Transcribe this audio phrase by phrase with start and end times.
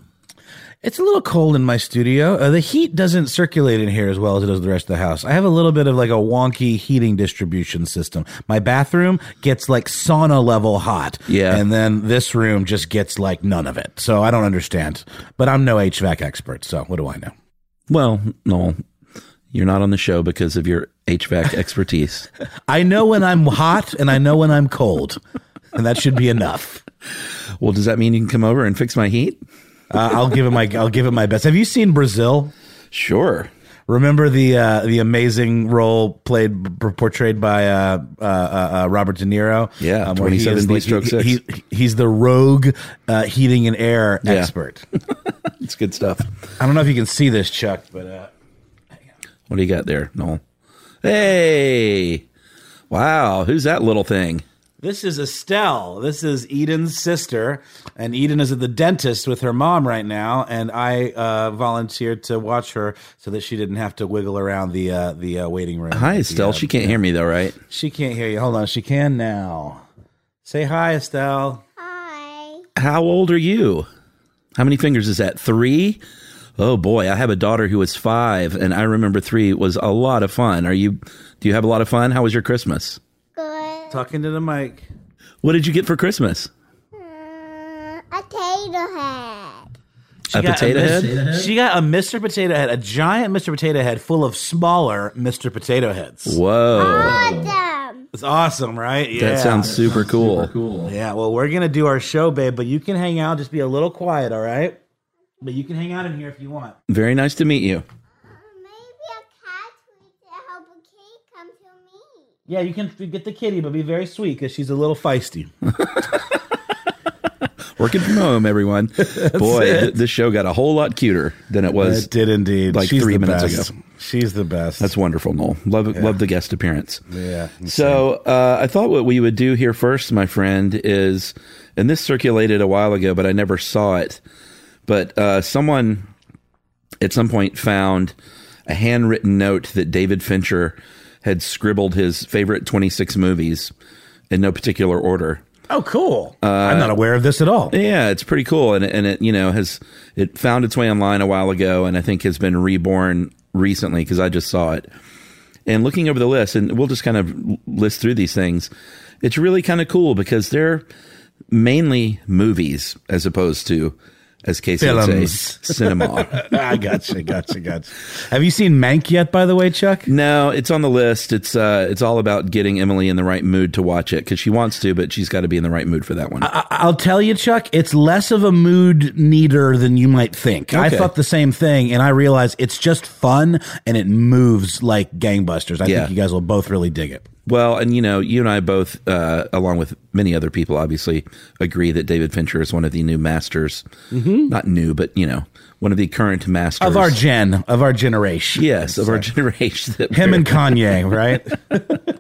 [0.82, 2.38] It's a little cold in my studio.
[2.38, 4.96] Uh, the heat doesn't circulate in here as well as it does the rest of
[4.96, 5.24] the house.
[5.24, 8.26] I have a little bit of like a wonky heating distribution system.
[8.48, 11.20] My bathroom gets like sauna level hot.
[11.28, 11.56] Yeah.
[11.56, 14.00] And then this room just gets like none of it.
[14.00, 15.04] So I don't understand.
[15.38, 16.66] But I'm no HVAC expert.
[16.66, 17.34] So what do I know?
[17.92, 18.74] Well, Noel,
[19.52, 22.30] you're not on the show because of your HVAC expertise.
[22.68, 25.18] I know when I'm hot and I know when I'm cold.
[25.74, 26.84] And that should be enough.
[27.60, 29.40] Well, does that mean you can come over and fix my heat?
[29.92, 31.44] Uh, I'll give it my I'll give it my best.
[31.46, 32.52] Have you seen Brazil?
[32.90, 33.50] Sure.
[33.88, 38.24] Remember the uh, the amazing role played portrayed by uh, uh,
[38.84, 39.72] uh, Robert De Niro?
[39.80, 41.24] Yeah, Um, 27 is B stroke he- six.
[41.26, 42.70] he- he's the rogue
[43.08, 44.34] uh, heating and air Yeah.
[44.34, 44.84] expert.
[45.62, 46.20] It's good stuff.
[46.60, 48.28] I don't know if you can see this, Chuck, but uh,
[49.50, 50.40] What do you got there, Noel?
[51.02, 52.24] Hey.
[52.90, 53.44] Wow.
[53.44, 54.42] Who's that little thing?
[54.82, 56.00] this is Estelle.
[56.00, 57.62] This is Eden's sister,
[57.98, 60.46] and Eden is at the dentist with her mom right now.
[60.48, 64.72] And I uh, volunteered to watch her so that she didn't have to wiggle around
[64.72, 65.92] the uh, the uh, waiting room.
[65.92, 66.50] Hi, The, Estelle.
[66.50, 67.54] uh, She can't hear me, though, right?
[67.68, 68.40] She can't hear you.
[68.40, 68.68] Hold on.
[68.68, 69.82] She can now.
[70.44, 71.62] Say hi, Estelle.
[71.78, 72.62] Hi.
[72.78, 73.86] How old are you?
[74.56, 75.38] How many fingers is that?
[75.40, 76.00] Three?
[76.62, 79.88] Oh boy, I have a daughter who was five, and I remember three was a
[79.88, 80.66] lot of fun.
[80.66, 81.00] Are you?
[81.40, 82.12] Do you have a lot of fun?
[82.12, 83.00] How was your Christmas?
[83.36, 83.92] Good.
[83.92, 84.84] Talking to the mic.
[85.42, 86.50] What did you get for Christmas?
[86.94, 89.78] Uh, a potato head.
[90.36, 91.42] A potato Mis- head?
[91.42, 92.22] She got a Mr.
[92.22, 93.48] Potato Head, a giant Mr.
[93.52, 95.52] Potato Head full of smaller Mr.
[95.52, 96.38] Potato Heads.
[96.38, 98.10] Whoa, Awesome.
[98.14, 99.10] It's awesome, right?
[99.10, 99.30] Yeah.
[99.30, 100.90] that sounds super cool.
[100.92, 103.38] Yeah, well, we're going to do our show, babe, but you can hang out.
[103.38, 104.80] Just be a little quiet, all right?
[105.42, 106.76] But you can hang out in here if you want.
[106.90, 107.78] Very nice to meet you.
[108.24, 112.26] Maybe a cat would help a kitty come to me.
[112.46, 115.50] Yeah, you can get the kitty, but be very sweet because she's a little feisty.
[117.78, 118.88] Working from home, everyone.
[119.38, 122.04] Boy, th- this show got a whole lot cuter than it was.
[122.04, 122.76] it did indeed.
[122.76, 123.70] like She's three the minutes best.
[123.70, 123.80] ago.
[123.98, 124.80] She's the best.
[124.80, 125.56] That's wonderful, Noel.
[125.66, 127.00] Love love the guest appearance.
[127.10, 127.48] yeah.
[127.66, 131.34] So uh, I thought what we would do here first, my friend, is,
[131.78, 134.20] and this circulated a while ago, but I never saw it.
[134.90, 136.08] But uh, someone
[137.00, 138.16] at some point found
[138.66, 140.76] a handwritten note that David Fincher
[141.22, 143.72] had scribbled his favorite 26 movies
[144.32, 145.44] in no particular order.
[145.70, 146.36] Oh, cool.
[146.42, 147.70] I'm not aware of this at all.
[147.72, 149.80] Yeah, it's pretty cool, and and it you know has
[150.16, 154.02] it found its way online a while ago, and I think has been reborn recently
[154.02, 154.92] because I just saw it.
[155.68, 158.72] And looking over the list, and we'll just kind of list through these things.
[159.22, 160.84] It's really kind of cool because they're
[161.52, 163.96] mainly movies as opposed to,
[164.46, 165.26] as Casey would say,
[165.74, 166.48] cinema.
[166.54, 167.92] I gotcha, gotcha, gotcha.
[168.32, 170.08] Have you seen Mank yet, by the way, Chuck?
[170.08, 171.34] no, it's on the list.
[171.34, 174.40] It's uh, it's all about getting Emily in the right mood to watch it because
[174.40, 176.44] she wants to, but she's got to be in the right mood for that one.
[176.44, 180.74] I- I'll tell you, Chuck, it's less of a mood neater than you might think.
[180.74, 185.12] I thought the same thing, and I realized it's just fun and it moves like
[185.20, 185.82] gangbusters.
[185.82, 186.00] I Yeah.
[186.00, 187.28] think you guys will both really dig it.
[187.50, 191.26] Well, and you know, you and I both, uh, along with many other people, obviously
[191.60, 193.84] agree that David Fincher is one of the new masters.
[194.12, 195.46] Not new, but you know,
[195.80, 198.64] one of the current masters Of our gen, of our generation.
[198.64, 199.96] yes, of our generation.
[199.98, 201.46] That Him and Kanye, right?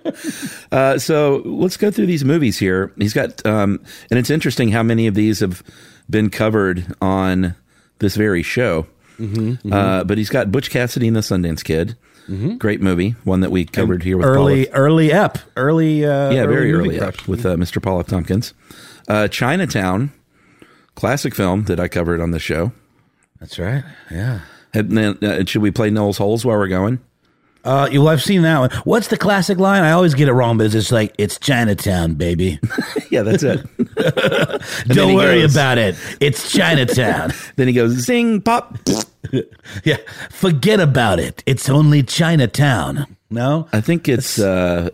[0.71, 2.91] Uh, so let's go through these movies here.
[2.97, 3.79] He's got, um,
[4.09, 5.63] and it's interesting how many of these have
[6.09, 7.55] been covered on
[7.99, 8.85] this very show.
[9.19, 11.95] Mm-hmm, Uh, but he's got Butch Cassidy and the Sundance Kid.
[12.57, 14.75] Great movie, one that we covered here with early, Paul.
[14.75, 17.81] early ep, early, uh, yeah, very early up with uh, Mr.
[17.81, 18.07] Paul F.
[18.07, 18.53] Tompkins.
[19.07, 20.11] Uh, Chinatown,
[20.95, 22.71] classic film that I covered on the show.
[23.39, 23.83] That's right.
[24.11, 24.41] Yeah.
[24.73, 26.99] And then, uh, should we play Noel's Holes while we're going?
[27.63, 28.69] Uh, well, I've seen that one.
[28.85, 29.83] What's the classic line?
[29.83, 32.59] I always get it wrong, but it's just like it's Chinatown, baby.
[33.11, 33.65] Yeah, that's it.
[34.87, 35.95] Don't worry goes- about it.
[36.19, 37.31] It's Chinatown.
[37.55, 38.77] then he goes, zing, pop.
[39.83, 39.97] yeah,
[40.29, 41.41] forget about it.
[41.47, 43.07] It's only Chinatown.
[43.31, 44.89] No, I think it's uh,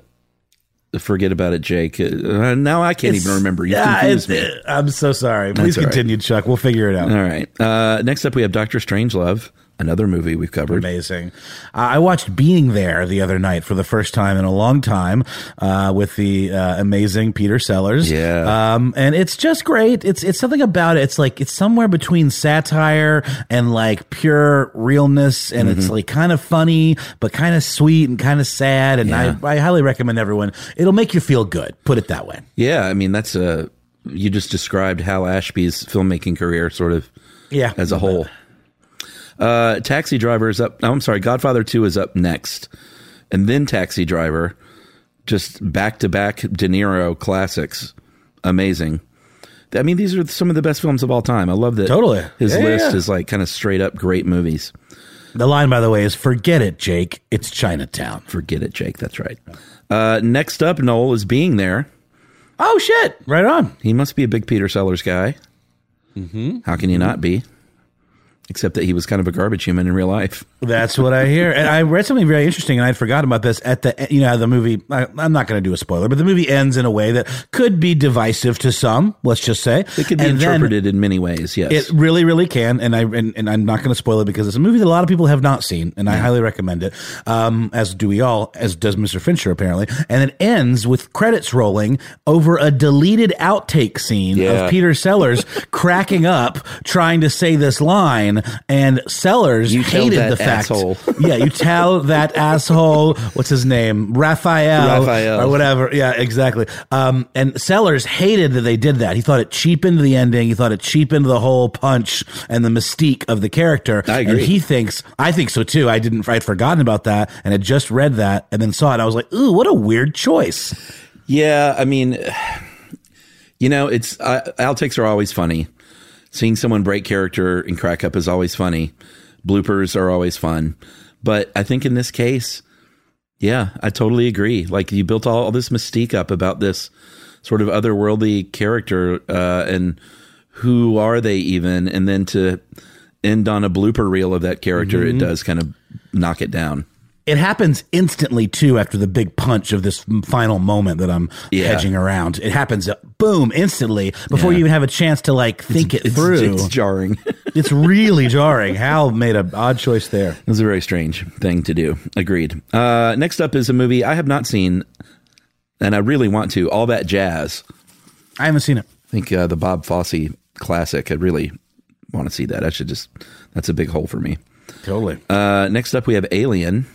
[0.97, 1.99] forget about it, Jake.
[1.99, 3.65] Uh, now I can't even remember.
[3.65, 4.37] You Yeah, confused me.
[4.37, 5.53] it's- I'm so sorry.
[5.53, 5.83] Please right.
[5.83, 6.47] continue, Chuck.
[6.47, 7.11] We'll figure it out.
[7.11, 7.49] All right.
[7.59, 10.79] Uh, next up, we have Doctor Strangelove, another movie we've covered.
[10.79, 11.31] Amazing.
[11.73, 14.81] Uh, I watched Being There the other night for the first time in a long
[14.81, 15.23] time
[15.57, 18.09] uh, with the uh, amazing Peter Sellers.
[18.09, 18.73] Yeah.
[18.75, 20.05] Um, and it's just great.
[20.05, 21.03] It's it's something about it.
[21.03, 25.79] It's like it's somewhere between satire and like pure realness, and Mm-hmm.
[25.79, 28.99] it's like kind of funny, but kind of sweet and kind of sad.
[28.99, 29.37] And Yeah.
[29.43, 30.51] I, I highly recommend everyone.
[30.77, 31.75] It'll make you feel good.
[31.83, 32.39] Put it that way.
[32.55, 33.69] Yeah, I mean that's a
[34.07, 37.09] you just described Hal Ashby's filmmaking career, sort of
[37.49, 37.73] Yeah.
[37.77, 38.27] as a whole.
[39.39, 40.79] Uh, Taxi Driver is up.
[40.83, 42.69] Oh, I'm sorry, Godfather Two is up next,
[43.31, 44.55] and then Taxi Driver,
[45.25, 47.93] just back to back De Niro classics.
[48.43, 49.01] Amazing.
[49.73, 51.49] I mean, these are some of the best films of all time.
[51.49, 51.87] I love that.
[51.87, 52.23] Totally.
[52.39, 52.97] his Yeah, list yeah.
[52.97, 54.71] is like kind of straight up great movies.
[55.33, 57.21] The line, by the way, is "Forget it, Jake.
[57.29, 58.99] It's Chinatown." Forget it, Jake.
[58.99, 59.37] That's right.
[59.89, 61.89] Uh, next up, Noel is being there.
[62.57, 63.17] Oh shit!
[63.27, 63.75] Right on.
[63.81, 65.35] He must be a big Peter Sellers guy.
[66.15, 66.59] Mm-hmm.
[66.65, 67.43] How can you not be?
[68.47, 70.45] Except that he was kind of a garbage human in real life.
[70.61, 71.51] That's what I hear.
[71.51, 73.59] And I read something very interesting, and I'd forgotten about this.
[73.65, 76.19] At the you know the movie, I, I'm not going to do a spoiler, but
[76.19, 79.15] the movie ends in a way that could be divisive to some.
[79.23, 81.57] Let's just say It could be And interpreted in many ways.
[81.57, 81.71] Yes.
[81.71, 84.45] It really, really can, and I and, and I'm not going to spoil it because
[84.47, 86.83] it's a movie that a lot of people have not seen, and I highly recommend
[86.83, 86.93] it.
[87.25, 89.19] Um, as do we all, as does Mr.
[89.19, 89.87] Fincher apparently.
[90.07, 91.97] And it ends with credits rolling
[92.27, 94.65] over a deleted outtake scene Yeah.
[94.65, 98.34] of Peter Sellers cracking up trying to say this line,
[98.69, 100.71] and Sellers You hated the fact.
[100.71, 100.97] asshole.
[101.19, 103.15] yeah, you tell that asshole.
[103.33, 104.13] What's his name?
[104.13, 105.41] Raphael, Raphael.
[105.41, 105.89] or whatever.
[105.93, 106.67] Yeah, exactly.
[106.91, 109.15] Um, and Sellers hated that they did that.
[109.15, 110.47] He thought it cheapened the ending.
[110.47, 114.03] He thought it cheapened the whole punch and the mystique of the character.
[114.07, 114.45] I And agree.
[114.45, 115.89] he thinks, I think so too.
[115.89, 118.99] I didn't, I'd forgotten about that and had just read that and then saw it.
[118.99, 120.73] I was like, ooh, what a weird choice.
[121.27, 121.75] yeah.
[121.77, 122.17] I mean,
[123.59, 125.67] you know, it's uh, outtakes are always funny.
[126.35, 128.91] Seeing someone break character and crack up is always funny.
[129.47, 130.75] Bloopers are always fun.
[131.23, 132.61] But I think in this case,
[133.39, 134.65] yeah, I totally agree.
[134.65, 136.89] Like you built all, all this mystique up about this
[137.41, 139.97] sort of otherworldly character, uh, and
[140.49, 141.87] who are they even?
[141.87, 142.59] And then to
[143.23, 145.15] end on a blooper reel of that character, Mm-hmm.
[145.17, 145.73] it does kind of
[146.11, 146.85] knock it down.
[147.25, 151.65] It happens instantly too after the big punch of this final moment that I'm Yeah.
[151.69, 152.37] hedging around.
[152.37, 154.57] It happens, uh, boom, instantly before Yeah.
[154.57, 156.53] you even have a chance to like think it It's, through.
[156.53, 157.17] it's jarring.
[157.55, 158.75] it's really jarring.
[158.75, 160.31] Hal made an odd choice there.
[160.33, 161.97] It was a very strange thing to do.
[162.15, 162.61] Agreed.
[162.71, 164.83] Uh, next up is a movie I have not seen,
[165.81, 166.69] and I really want to.
[166.69, 167.63] All that jazz.
[168.37, 168.85] I haven't seen it.
[169.07, 170.29] I think uh, the Bob Fosse
[170.59, 171.09] classic.
[171.11, 171.51] I really
[172.11, 172.63] want to see that.
[172.63, 173.09] I should just.
[173.53, 174.37] That's a big hole for me.
[174.83, 175.17] Totally.
[175.27, 176.85] Uh, next up, we have Alien.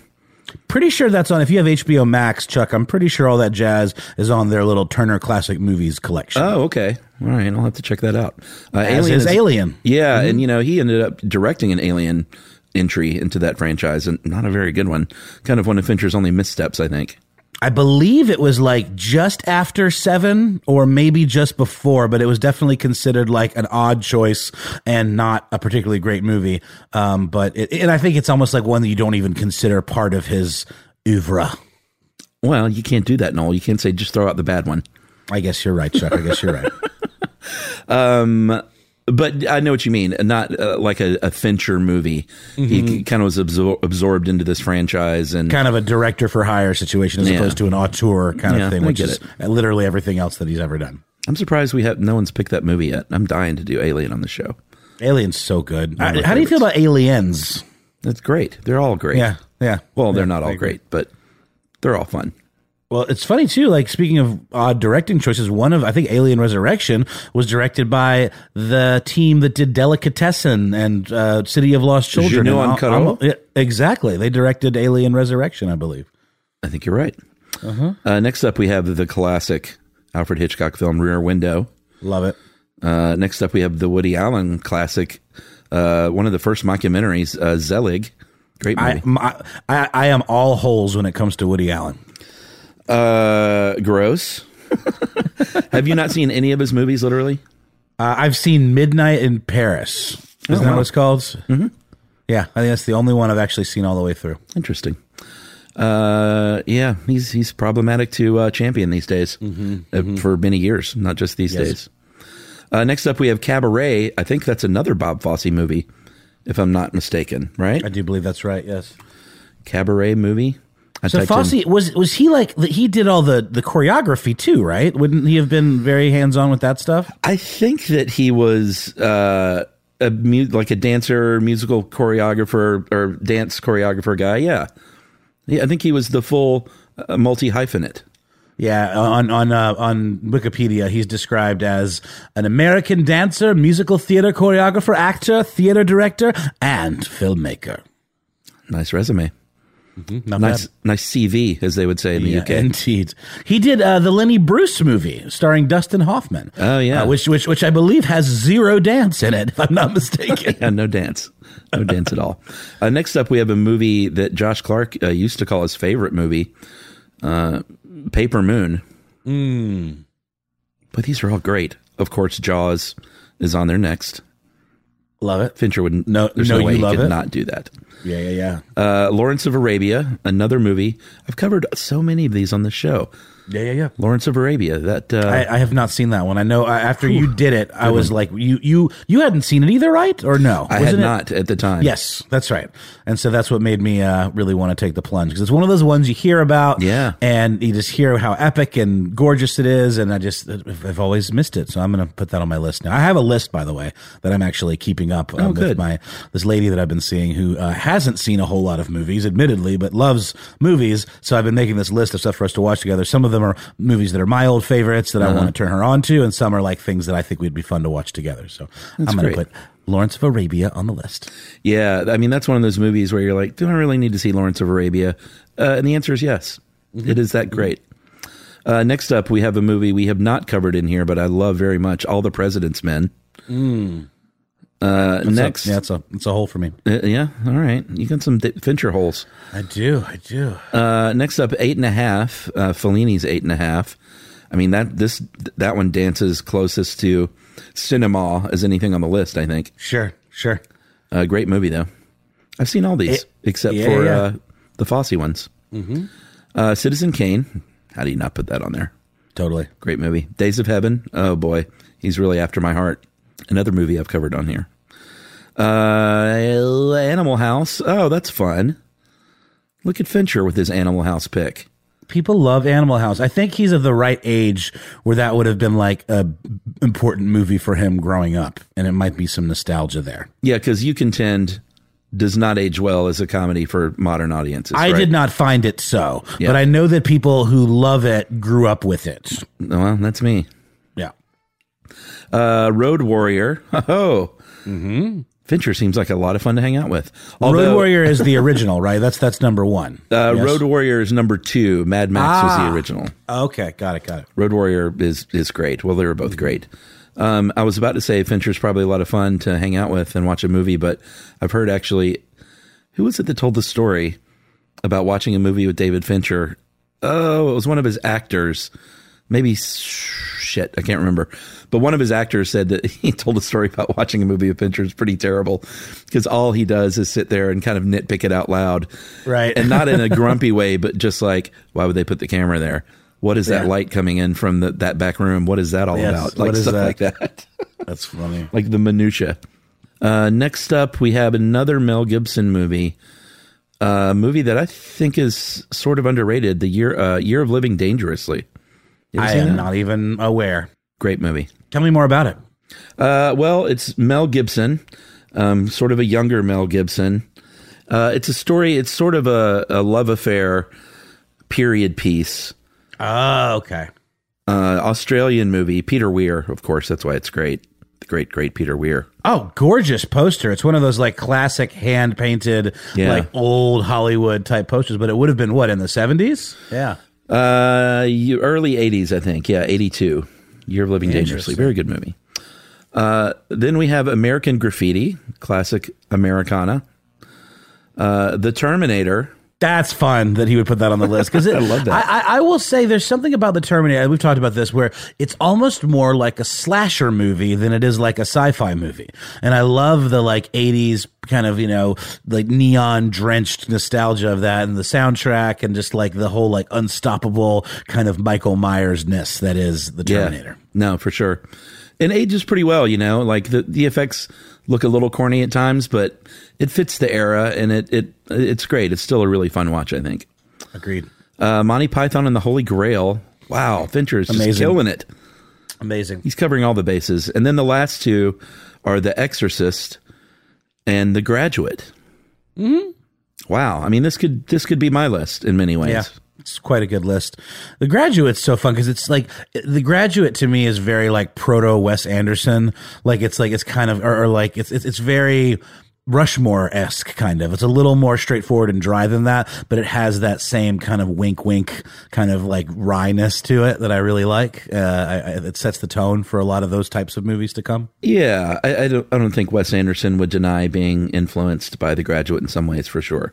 [0.69, 1.41] Pretty sure that's on.
[1.41, 4.65] If you have HBO Max, Chuck, I'm pretty sure all that jazz is on their
[4.65, 6.43] little Turner Classic Movies collection.
[6.43, 6.97] Oh, okay.
[7.21, 7.53] All right.
[7.53, 8.35] I'll have to check that out.
[8.75, 9.77] Uh, As is Alien.
[9.83, 12.27] Yeah, and you know he ended up directing an Alien
[12.75, 15.09] entry into that franchise, and not a very good one.
[15.45, 17.19] Kind of one of Fincher's only missteps, I think.
[17.63, 22.39] I believe it was like just after seven, or maybe just before, but it was
[22.39, 24.51] definitely considered like an odd choice
[24.87, 26.63] and not a particularly great movie.
[26.95, 29.83] Um, but it, and I think it's almost like one that you don't even consider
[29.83, 30.65] part of his
[31.07, 31.51] oeuvre.
[32.43, 33.53] Well, you can't do that, Noel.
[33.53, 34.83] You can't say just throw out the bad one.
[35.31, 36.13] I guess you're right, Chuck.
[36.13, 36.73] I guess you're right.
[39.13, 40.15] But I know what you mean.
[40.21, 42.27] Not uh, like a, a Fincher movie.
[42.57, 46.45] He kind of was absor- absorbed into this franchise, and kind of a director for
[46.45, 47.37] hire situation as Yeah.
[47.37, 50.49] opposed to an auteur kind Yeah, of thing, I which is literally everything else that
[50.49, 51.03] he's ever done.
[51.29, 53.07] I'm surprised we have no one's picked that movie yet.
[53.11, 54.57] I'm dying to do Alien on the show.
[55.01, 55.99] Alien's so good.
[55.99, 57.65] My how do you feel about Aliens?
[58.03, 58.59] That's great.
[58.65, 59.19] They're all great.
[59.19, 59.79] Yeah, yeah.
[59.95, 61.11] Well, they're Yeah, not all great, but
[61.83, 62.33] they're all fun.
[62.91, 63.69] Well, it's funny too.
[63.69, 68.33] Like speaking of odd directing choices, one of I think Alien Resurrection was directed by
[68.55, 72.47] the team that did Delicatessen and uh, City of Lost Children.
[72.47, 73.07] Jeunet and and Caro?
[73.07, 76.11] Al- yeah, exactly, they directed Alien Resurrection, I believe.
[76.65, 77.15] I think you're right.
[78.05, 79.77] Uh, next up, we have the classic
[80.15, 81.69] Alfred Hitchcock film Rear Window.
[82.03, 82.37] Love it.
[82.83, 85.21] Uh, next up, we have the Woody Allen classic,
[85.71, 88.11] uh, one of the first mockumentaries, uh, Zelig.
[88.61, 89.07] Great I, movie.
[89.07, 91.99] my, I I am all holes when it comes to Woody Allen.
[92.91, 94.45] Uh, gross.
[95.73, 97.39] have you not seen any of his movies, literally?
[97.99, 100.17] Uh, I've seen Midnight in Paris.
[100.49, 101.21] Isn't that what it's called?
[101.49, 101.69] Mm-hmm.
[102.29, 104.37] Yeah, I think that's the only one I've actually seen all the way through.
[104.57, 104.97] Interesting.
[105.77, 109.39] Uh, yeah, he's he's problematic to uh, champion these days
[109.93, 111.63] uh, for many years, not just these Yes.
[111.67, 111.89] days.
[112.73, 114.13] Uh, next up, we have Cabaret.
[114.17, 115.87] I think that's another Bob Fosse movie,
[116.45, 117.51] if I'm not mistaken.
[117.57, 117.85] Right?
[117.85, 118.65] I do believe that's right.
[118.65, 118.95] Yes.
[119.65, 120.59] Cabaret movie.
[121.03, 124.95] I So in- was was he like he did all the the choreography too, right?
[124.95, 127.11] Wouldn't he have been very hands on with that stuff?
[127.25, 129.65] I think that he was uh,
[130.01, 134.37] a mu- like a dancer, musical choreographer, or dance choreographer guy.
[134.39, 134.67] Yeah,
[135.47, 135.63] yeah.
[135.63, 136.69] I think he was the full
[137.09, 138.03] uh, multi hyphenate.
[138.59, 142.03] Yeah, on on uh, on Wikipedia, he's described as
[142.37, 147.81] an American dancer, musical theater choreographer, actor, theater director, and filmmaker.
[148.69, 149.33] Nice resume.
[150.27, 150.75] Not Nice, bad.
[150.85, 152.51] nice CV, as they would say in the Yeah, UK.
[152.51, 153.13] indeed.
[153.45, 156.53] He did uh, the Lenny Bruce movie starring Dustin Hoffman.
[156.57, 157.03] Oh, yeah.
[157.03, 160.57] uh, which which which I believe has zero dance in it, if I'm not mistaken.
[160.61, 161.31] yeah, no dance,
[161.75, 162.41] no dance at all.
[162.81, 165.75] Uh, next up, we have a movie that Josh Clark uh, used to call his
[165.75, 166.55] favorite movie,
[167.23, 167.63] uh,
[168.13, 168.81] Paper Moon.
[170.93, 171.77] But these are all great.
[171.99, 172.95] Of course, Jaws
[173.39, 174.23] is on there next.
[175.21, 175.57] Love it.
[175.59, 177.09] Fincher would No- There's no, no, way you he could it?
[177.09, 177.69] not do that.
[178.05, 179.05] Yeah, yeah, yeah.
[179.07, 180.99] Uh, Lawrence of Arabia, another movie.
[181.29, 183.11] I've covered so many of these on the show.
[183.49, 183.89] Yeah, yeah, yeah.
[183.99, 184.79] Lawrence of Arabia.
[184.79, 186.39] That uh, I, I have not seen that one.
[186.39, 189.71] I know after you did it, I was like, you you you hadn't seen it
[189.71, 190.23] either, right?
[190.25, 190.67] Or no?
[190.71, 191.83] I had Wasn't it- not at the time.
[191.83, 192.69] Yes, that's right.
[193.07, 195.51] And so that's what made me uh, really want to take the plunge because it's
[195.51, 197.15] one of those ones you hear about, Yeah.
[197.21, 201.33] and you just hear how epic and gorgeous it is, and I just I've always
[201.33, 202.95] missed it, so I'm going to put that on my list now.
[202.95, 203.93] I have a list, by the way,
[204.23, 205.99] that I'm actually keeping up um, Oh, with my
[206.33, 209.27] this lady that I've been seeing who uh, hasn't seen a whole lot of movies,
[209.27, 211.07] admittedly, but loves movies.
[211.21, 213.05] So I've been making this list of stuff for us to watch together.
[213.05, 215.35] Some of them are movies that are my old favorites that I Uh-huh.
[215.37, 217.55] want to turn her on to, and some are like things that I think would
[217.55, 218.49] be fun to watch together.
[218.49, 218.69] So
[218.99, 219.49] I'm going to put
[219.87, 221.31] Lawrence of Arabia on the list.
[221.65, 224.13] Yeah, I mean that's one of those movies where you're like, do I really need
[224.13, 225.17] to see Lawrence of Arabia?
[225.59, 226.61] Uh, and the answer is yes.
[226.97, 227.11] Mm-hmm.
[227.11, 227.81] It is that great.
[228.67, 231.27] Uh, next up, we have a movie we have not covered in here, but I
[231.27, 232.05] love very much.
[232.07, 233.11] All the President's Men.
[234.81, 236.73] Uh, next, yeah, it's a it's a hole for me.
[236.87, 239.27] uh, yeah, all right, you got some Fincher holes.
[239.53, 240.57] I do, I do.
[240.73, 242.49] Uh, next up, eight and a half.
[242.57, 243.99] Uh, Fellini's eight and a half.
[244.51, 245.23] I mean that this
[245.59, 247.29] that one dances closest to
[247.75, 249.37] cinema as anything on the list.
[249.37, 249.73] I think.
[249.77, 250.61] Sure, sure.
[251.13, 251.87] Uh, great movie though.
[252.59, 254.17] I've seen all these It- except yeah, for yeah.
[254.21, 254.33] Uh,
[254.79, 255.49] the Fosse ones.
[255.73, 256.07] Mm-hmm.
[256.55, 257.63] Uh, Citizen Kane.
[257.95, 258.93] How do you not put that on there?
[259.35, 259.69] Totally.
[259.81, 260.23] Great movie.
[260.37, 261.05] Days of Heaven.
[261.13, 261.67] Oh boy,
[261.99, 263.05] he's really after my heart.
[263.49, 264.69] Another movie I've covered on here.
[265.59, 267.81] Uh, Animal House.
[267.85, 268.77] Oh, that's fun.
[269.85, 271.69] Look at Fincher with his Animal House pick.
[272.09, 273.21] People love Animal House.
[273.21, 274.73] I think he's of the right age
[275.05, 276.27] where that would have been like a
[276.83, 280.29] important movie for him growing up, and it might be some nostalgia there.
[280.43, 281.61] Yeah, because you contend
[282.17, 284.75] does not age well as a comedy for modern audiences.
[284.77, 284.99] I right?
[284.99, 286.49] did not find it so, Yeah.
[286.49, 289.45] but I know that people who love it grew up with it.
[289.61, 290.47] Well, that's me.
[292.33, 293.63] Uh, Road Warrior.
[293.73, 294.33] Oh,
[295.45, 297.11] Fincher seems like a lot of fun to hang out with.
[297.41, 298.99] Although, Road Warrior is the original, right?
[299.01, 300.01] That's that's number one.
[300.11, 300.45] Uh, Yes?
[300.45, 301.85] Road Warrior is number two.
[301.87, 302.69] Mad Max was Ah.
[302.69, 303.09] the original.
[303.29, 304.27] Okay, got it, got it.
[304.37, 305.83] Road Warrior is is great.
[305.83, 306.69] Well, they were both great.
[307.17, 309.91] Um, I was about to say Fincher's probably a lot of fun to hang out
[309.91, 311.01] with and watch a movie, but
[311.43, 312.23] I've heard actually,
[312.93, 314.19] who was it that told the story
[314.85, 316.57] about watching a movie with David Fincher?
[317.03, 318.71] Oh, it was one of his actors.
[319.31, 321.29] Maybe shit, I can't remember.
[321.71, 324.49] But one of his actors said that he told a story about watching a movie
[324.49, 325.63] of Fincher's pretty terrible
[326.07, 328.89] because all he does is sit there and kind of nitpick it out loud.
[329.25, 329.57] Right.
[329.57, 332.59] And not in a grumpy way, but just like, why would they put the camera
[332.59, 332.85] there?
[333.21, 333.69] What is that Yeah.
[333.69, 335.47] light coming in from the, that back room?
[335.47, 336.39] What is that all Yes, about?
[336.39, 336.85] Like what is stuff that?
[336.87, 337.47] like that.
[337.87, 338.49] That's funny.
[338.53, 339.39] like the minutia.
[340.01, 342.97] Uh, next up, we have another Mel Gibson movie,
[343.81, 346.61] a movie that I think is sort of underrated.
[346.61, 348.45] The year uh, Year of Living Dangerously.
[349.19, 349.55] I am that?
[349.55, 350.71] not even aware.
[350.99, 351.49] Great movie.
[351.71, 352.37] Tell me more about it.
[352.99, 354.81] Uh, well, it's Mel Gibson,
[355.35, 357.27] um, sort of a younger Mel Gibson.
[357.89, 358.77] Uh, it's a story.
[358.77, 360.69] It's sort of a, a love affair
[361.49, 362.55] period piece.
[363.01, 363.89] Oh, okay.
[364.47, 365.83] Uh, Australian movie.
[365.83, 366.87] Peter Weir, of course.
[366.89, 367.67] That's why it's great.
[368.01, 369.07] The great, great Peter Weir.
[369.25, 370.51] Oh, gorgeous poster.
[370.53, 373.11] It's one of those like classic hand painted, Yeah.
[373.11, 376.57] like old Hollywood type posters, but it would have been what in the 70s?
[376.71, 376.97] Yeah.
[377.31, 378.07] Uh,
[378.41, 379.49] early '80s, I think.
[379.49, 380.27] Yeah, '82.
[380.67, 381.55] Year of Living Dangerously.
[381.55, 382.15] Very good movie.
[382.93, 386.83] Uh, then we have American Graffiti, classic Americana.
[387.97, 389.31] Uh, the Terminator.
[389.61, 392.07] That's fun that he would put that on the list because I love that.
[392.09, 394.09] I, I, will say there's something about the Terminator.
[394.09, 397.99] We've talked about this where it's almost more like a slasher movie than it is
[397.99, 399.11] like a sci-fi movie.
[399.43, 404.41] And I love the like 80s kind of you know like neon drenched nostalgia of
[404.41, 409.07] that and the soundtrack and just like the whole like unstoppable kind of Michael Myers
[409.07, 410.57] ness that is the Terminator.
[410.59, 410.67] Yeah.
[410.73, 411.43] No, for sure.
[412.01, 413.21] and ages pretty well, you know.
[413.21, 414.27] Like the the effects
[414.67, 416.21] look a little corny at times, but
[416.59, 418.93] it fits the era, and it it it's great.
[418.93, 420.27] It's still a really fun watch, I think.
[420.75, 421.09] Agreed.
[421.39, 423.21] Uh, Monty Python and the Holy Grail.
[423.49, 424.63] Wow, Fincher is just Amazing.
[424.63, 425.05] killing it.
[425.81, 426.21] Amazing.
[426.23, 427.29] He's covering all the bases.
[427.31, 428.39] And then the last two
[428.85, 429.99] are The Exorcist
[430.87, 431.91] and The Graduate.
[432.59, 432.91] Mm-hmm.
[433.51, 433.81] Wow.
[433.81, 435.91] I mean, this could this could be my list in many ways.
[435.91, 436.03] Yeah.
[436.41, 437.39] It's quite a good list.
[437.79, 441.79] The Graduate's so fun because it's like The Graduate to me is very like proto
[441.79, 442.73] Wes Anderson.
[443.05, 445.59] Like it's like it's kind of or, or like it's it's, it's very
[446.07, 447.53] Rushmore esque kind of.
[447.53, 451.01] It's a little more straightforward and dry than that, but it has that same kind
[451.01, 454.67] of wink wink kind of like wryness to it that I really like.
[454.73, 457.63] Uh, I, it sets the tone for a lot of those types of movies to
[457.63, 457.91] come.
[458.03, 462.03] Yeah, I, I don't I don't think Wes Anderson would deny being influenced by The
[462.03, 463.33] Graduate in some ways for sure.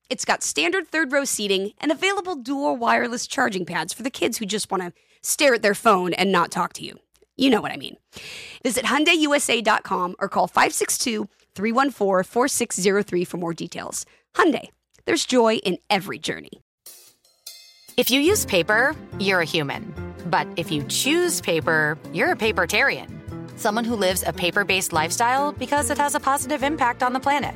[0.11, 4.37] it's got standard third row seating and available dual wireless charging pads for the kids
[4.37, 6.99] who just want to stare at their phone and not talk to you.
[7.37, 7.95] You know what I mean.
[8.61, 14.05] Visit HyundaiUSA.com or call 562-314-4603 for more details.
[14.35, 14.67] Hyundai,
[15.05, 16.51] there's joy in every journey.
[17.95, 19.93] If you use paper, you're a human.
[20.25, 23.07] But if you choose paper, you're a papertarian.
[23.57, 27.21] Someone who lives a paper based lifestyle because it has a positive impact on the
[27.21, 27.55] planet.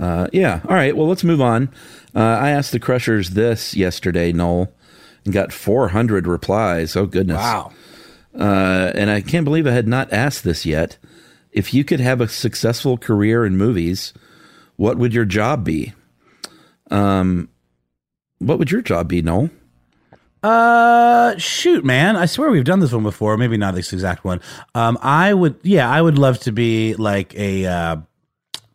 [0.00, 0.60] Uh, yeah.
[0.68, 0.96] All right.
[0.96, 1.68] Well, let's move on.
[2.14, 4.72] Uh, I asked the Crushers this yesterday, Noel,
[5.24, 6.96] and got 400 replies.
[6.96, 7.38] Oh, goodness.
[7.38, 7.72] Wow.
[8.38, 10.98] Uh, and I can't believe I had not asked this yet.
[11.52, 14.12] If you could have a successful career in movies,
[14.76, 15.94] what would your job be?
[16.90, 17.48] Um,
[18.38, 19.50] what would your job be, Noel?
[20.42, 22.14] Uh, shoot, man!
[22.14, 23.36] I swear we've done this one before.
[23.36, 24.40] Maybe not this exact one.
[24.74, 27.96] Um, I would, yeah, I would love to be like a uh,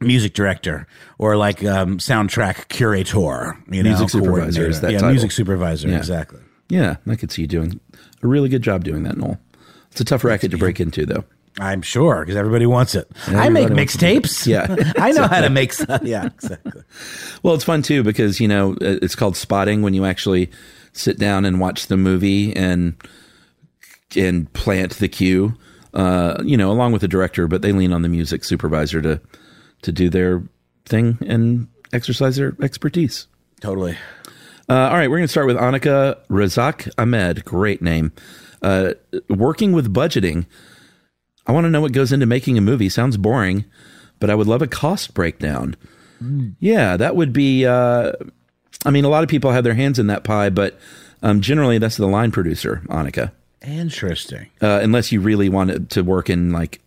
[0.02, 0.88] music director
[1.18, 3.58] or like um, soundtrack curator.
[3.70, 5.12] You know, Music supervisor is that yeah, title.
[5.12, 5.88] music supervisor.
[5.90, 5.98] Yeah.
[5.98, 6.40] Exactly.
[6.70, 7.80] Yeah, I could see you doing
[8.24, 9.40] a really good job doing that, Noel.
[9.92, 11.26] It's a tough racket to break into, though.
[11.60, 13.12] I'm sure because everybody wants it.
[13.28, 14.48] I make Everybody mixtapes.
[14.48, 16.02] Yeah, I know how to make stuff.
[16.04, 16.82] Yeah, exactly.
[17.44, 20.50] Well, it's fun too because you know it's called spotting when you actually
[20.94, 22.94] sit down and watch the movie and
[24.16, 25.54] and plant the cue.
[25.94, 29.20] Uh, you know, along with the director, but they lean on the music supervisor to
[29.82, 30.44] to do their
[30.86, 33.28] thing and exercise their expertise.
[33.60, 33.98] Totally.
[34.70, 37.44] Uh, all right, we're going to start with Annika Razak Ahmed.
[37.44, 38.13] Great name.
[38.62, 38.94] Uh,
[39.30, 40.46] working with budgeting.
[41.48, 42.89] I want to know what goes into making a movie.
[42.89, 43.65] Sounds boring,
[44.20, 45.76] but I would love a cost breakdown.
[46.60, 47.65] Yeah, that would be.
[47.65, 48.12] Uh,
[48.86, 50.80] I mean, a lot of people have their hands in that pie, but
[51.24, 53.32] um, generally that's the line producer, Annika.
[53.65, 54.48] Interesting.
[54.62, 56.80] Uh, unless you really want to work in like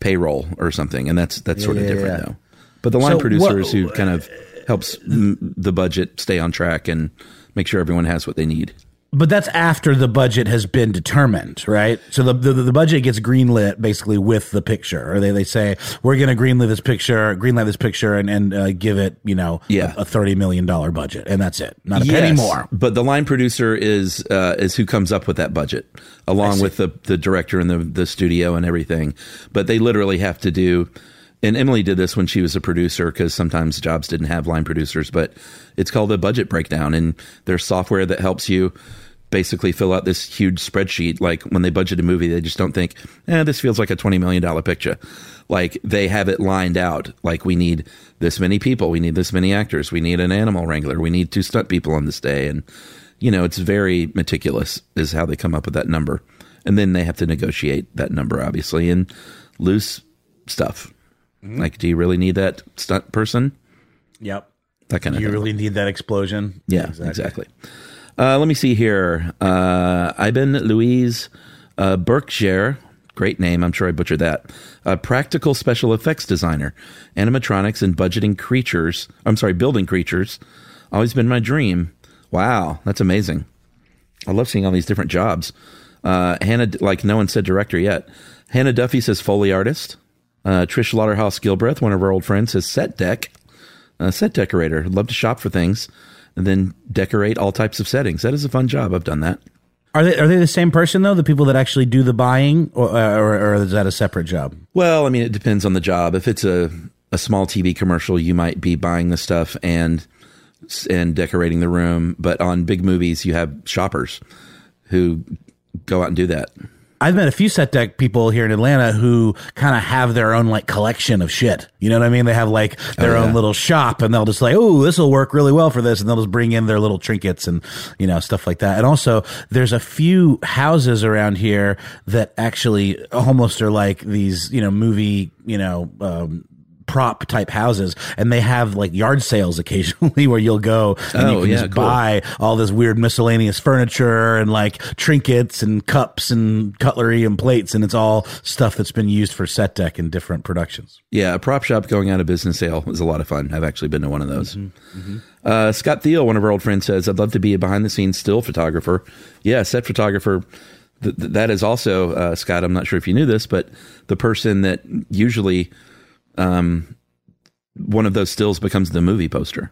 [0.00, 2.24] payroll or something, and that's that's sort of Yeah, different yeah.
[2.26, 2.36] though.
[2.82, 4.28] But the line So producer what- is who kind of
[4.68, 7.10] helps the budget stay on track and
[7.54, 8.72] make sure everyone has what they need.
[9.18, 11.98] But that's after the budget has been determined, right?
[12.10, 15.76] So the the, the budget gets greenlit basically with the picture, or they, they say
[16.02, 19.34] we're going to greenlit this picture, greenlight this picture, and and uh, give it, you
[19.34, 19.94] know, Yeah.
[19.96, 22.68] a, a thirty million dollar budget, and that's it, not a penny more.
[22.70, 25.86] But the line producer is uh, is who comes up with that budget,
[26.28, 29.14] along with the the director and the the studio and everything.
[29.50, 30.90] But they literally have to do.
[31.42, 34.64] And Emily did this when she was a producer because sometimes jobs didn't have line
[34.64, 35.10] producers.
[35.10, 35.32] But
[35.78, 37.14] it's called a budget breakdown, and
[37.46, 38.72] there's software that helps you
[39.30, 41.20] basically fill out this huge spreadsheet.
[41.20, 42.94] Like when they budget a movie, they just don't think,
[43.28, 44.98] "eh, this feels like a twenty million dollar picture."
[45.48, 47.12] Like they have it lined out.
[47.22, 47.86] Like we need
[48.18, 51.30] this many people, we need this many actors, we need an animal wrangler, we need
[51.30, 52.62] two stunt people on this day, and
[53.20, 56.22] you know it's very meticulous is how they come up with that number,
[56.64, 59.12] and then they have to negotiate that number obviously and
[59.58, 60.00] loose
[60.46, 60.92] stuff.
[61.42, 63.52] Like, do you really need that stunt person?
[64.20, 64.50] Yep.
[64.88, 65.34] That kind of You thing.
[65.34, 66.60] really need that explosion.
[66.66, 67.46] Yeah, exactly.
[68.18, 69.32] Uh, let me see here.
[69.40, 71.28] Uh, Ivan Louise
[71.76, 72.78] uh, Berkshire,
[73.14, 73.62] great name.
[73.62, 74.50] I'm sure I butchered that.
[74.86, 76.74] Uh, practical special effects designer,
[77.16, 79.08] animatronics, and budgeting creatures.
[79.26, 80.38] I'm sorry, building creatures.
[80.92, 81.92] Always been my dream.
[82.30, 83.44] Wow, that's amazing.
[84.26, 85.52] I love seeing all these different jobs.
[86.02, 88.08] Uh, Hannah, like no one said director yet.
[88.48, 89.96] Hannah Duffy says Foley artist.
[90.44, 93.30] Uh, Trish Lauderhouse Gilbreth, one of our old friends, says set deck.
[94.00, 94.88] Uh, set decorator.
[94.88, 95.88] Love to shop for things
[96.36, 98.22] and then decorate all types of settings.
[98.22, 98.94] That is a fun job.
[98.94, 99.40] I've done that.
[99.94, 101.14] Are they are they the same person though?
[101.14, 104.54] The people that actually do the buying, or or, or is that a separate job?
[104.74, 106.14] Well, I mean, it depends on the job.
[106.14, 106.70] If it's a,
[107.12, 110.06] a small TV commercial, you might be buying the stuff and
[110.90, 112.14] and decorating the room.
[112.18, 114.20] But on big movies, you have shoppers
[114.88, 115.24] who
[115.86, 116.50] go out and do that.
[117.00, 120.34] I've met a few set deck people here in Atlanta who kind of have their
[120.34, 121.68] own like collection of shit.
[121.78, 122.24] You know what I mean?
[122.24, 125.10] They have like their Oh, own little shop and they'll just like, oh, this will
[125.10, 126.00] work really well for this.
[126.00, 127.62] And they'll just bring in their little trinkets and,
[127.98, 128.78] you know, stuff like that.
[128.78, 134.60] And also there's a few houses around here that actually almost are like these, you
[134.60, 136.44] know, movie, you know, um,
[136.86, 141.36] prop type houses and they have like yard sales occasionally where you'll go and you
[141.36, 141.84] Oh, can yeah, just cool.
[141.84, 147.74] buy all this weird miscellaneous furniture and like trinkets and cups and cutlery and plates
[147.74, 151.00] and it's all stuff that's been used for set deck in different productions.
[151.10, 153.52] Yeah, a prop shop going out of business sale is a lot of fun.
[153.52, 154.56] I've actually been to one of those.
[155.44, 157.84] Uh, Scott Thiel, one of our old friends, says, I'd love to be a behind
[157.84, 159.04] the scenes still photographer.
[159.42, 160.42] Yeah, set photographer.
[161.02, 163.68] Th- th- that is also, uh, Scott, I'm not sure if you knew this, but
[164.08, 165.70] the person that usually
[166.36, 166.96] um,
[167.74, 169.70] one of those stills becomes the movie poster.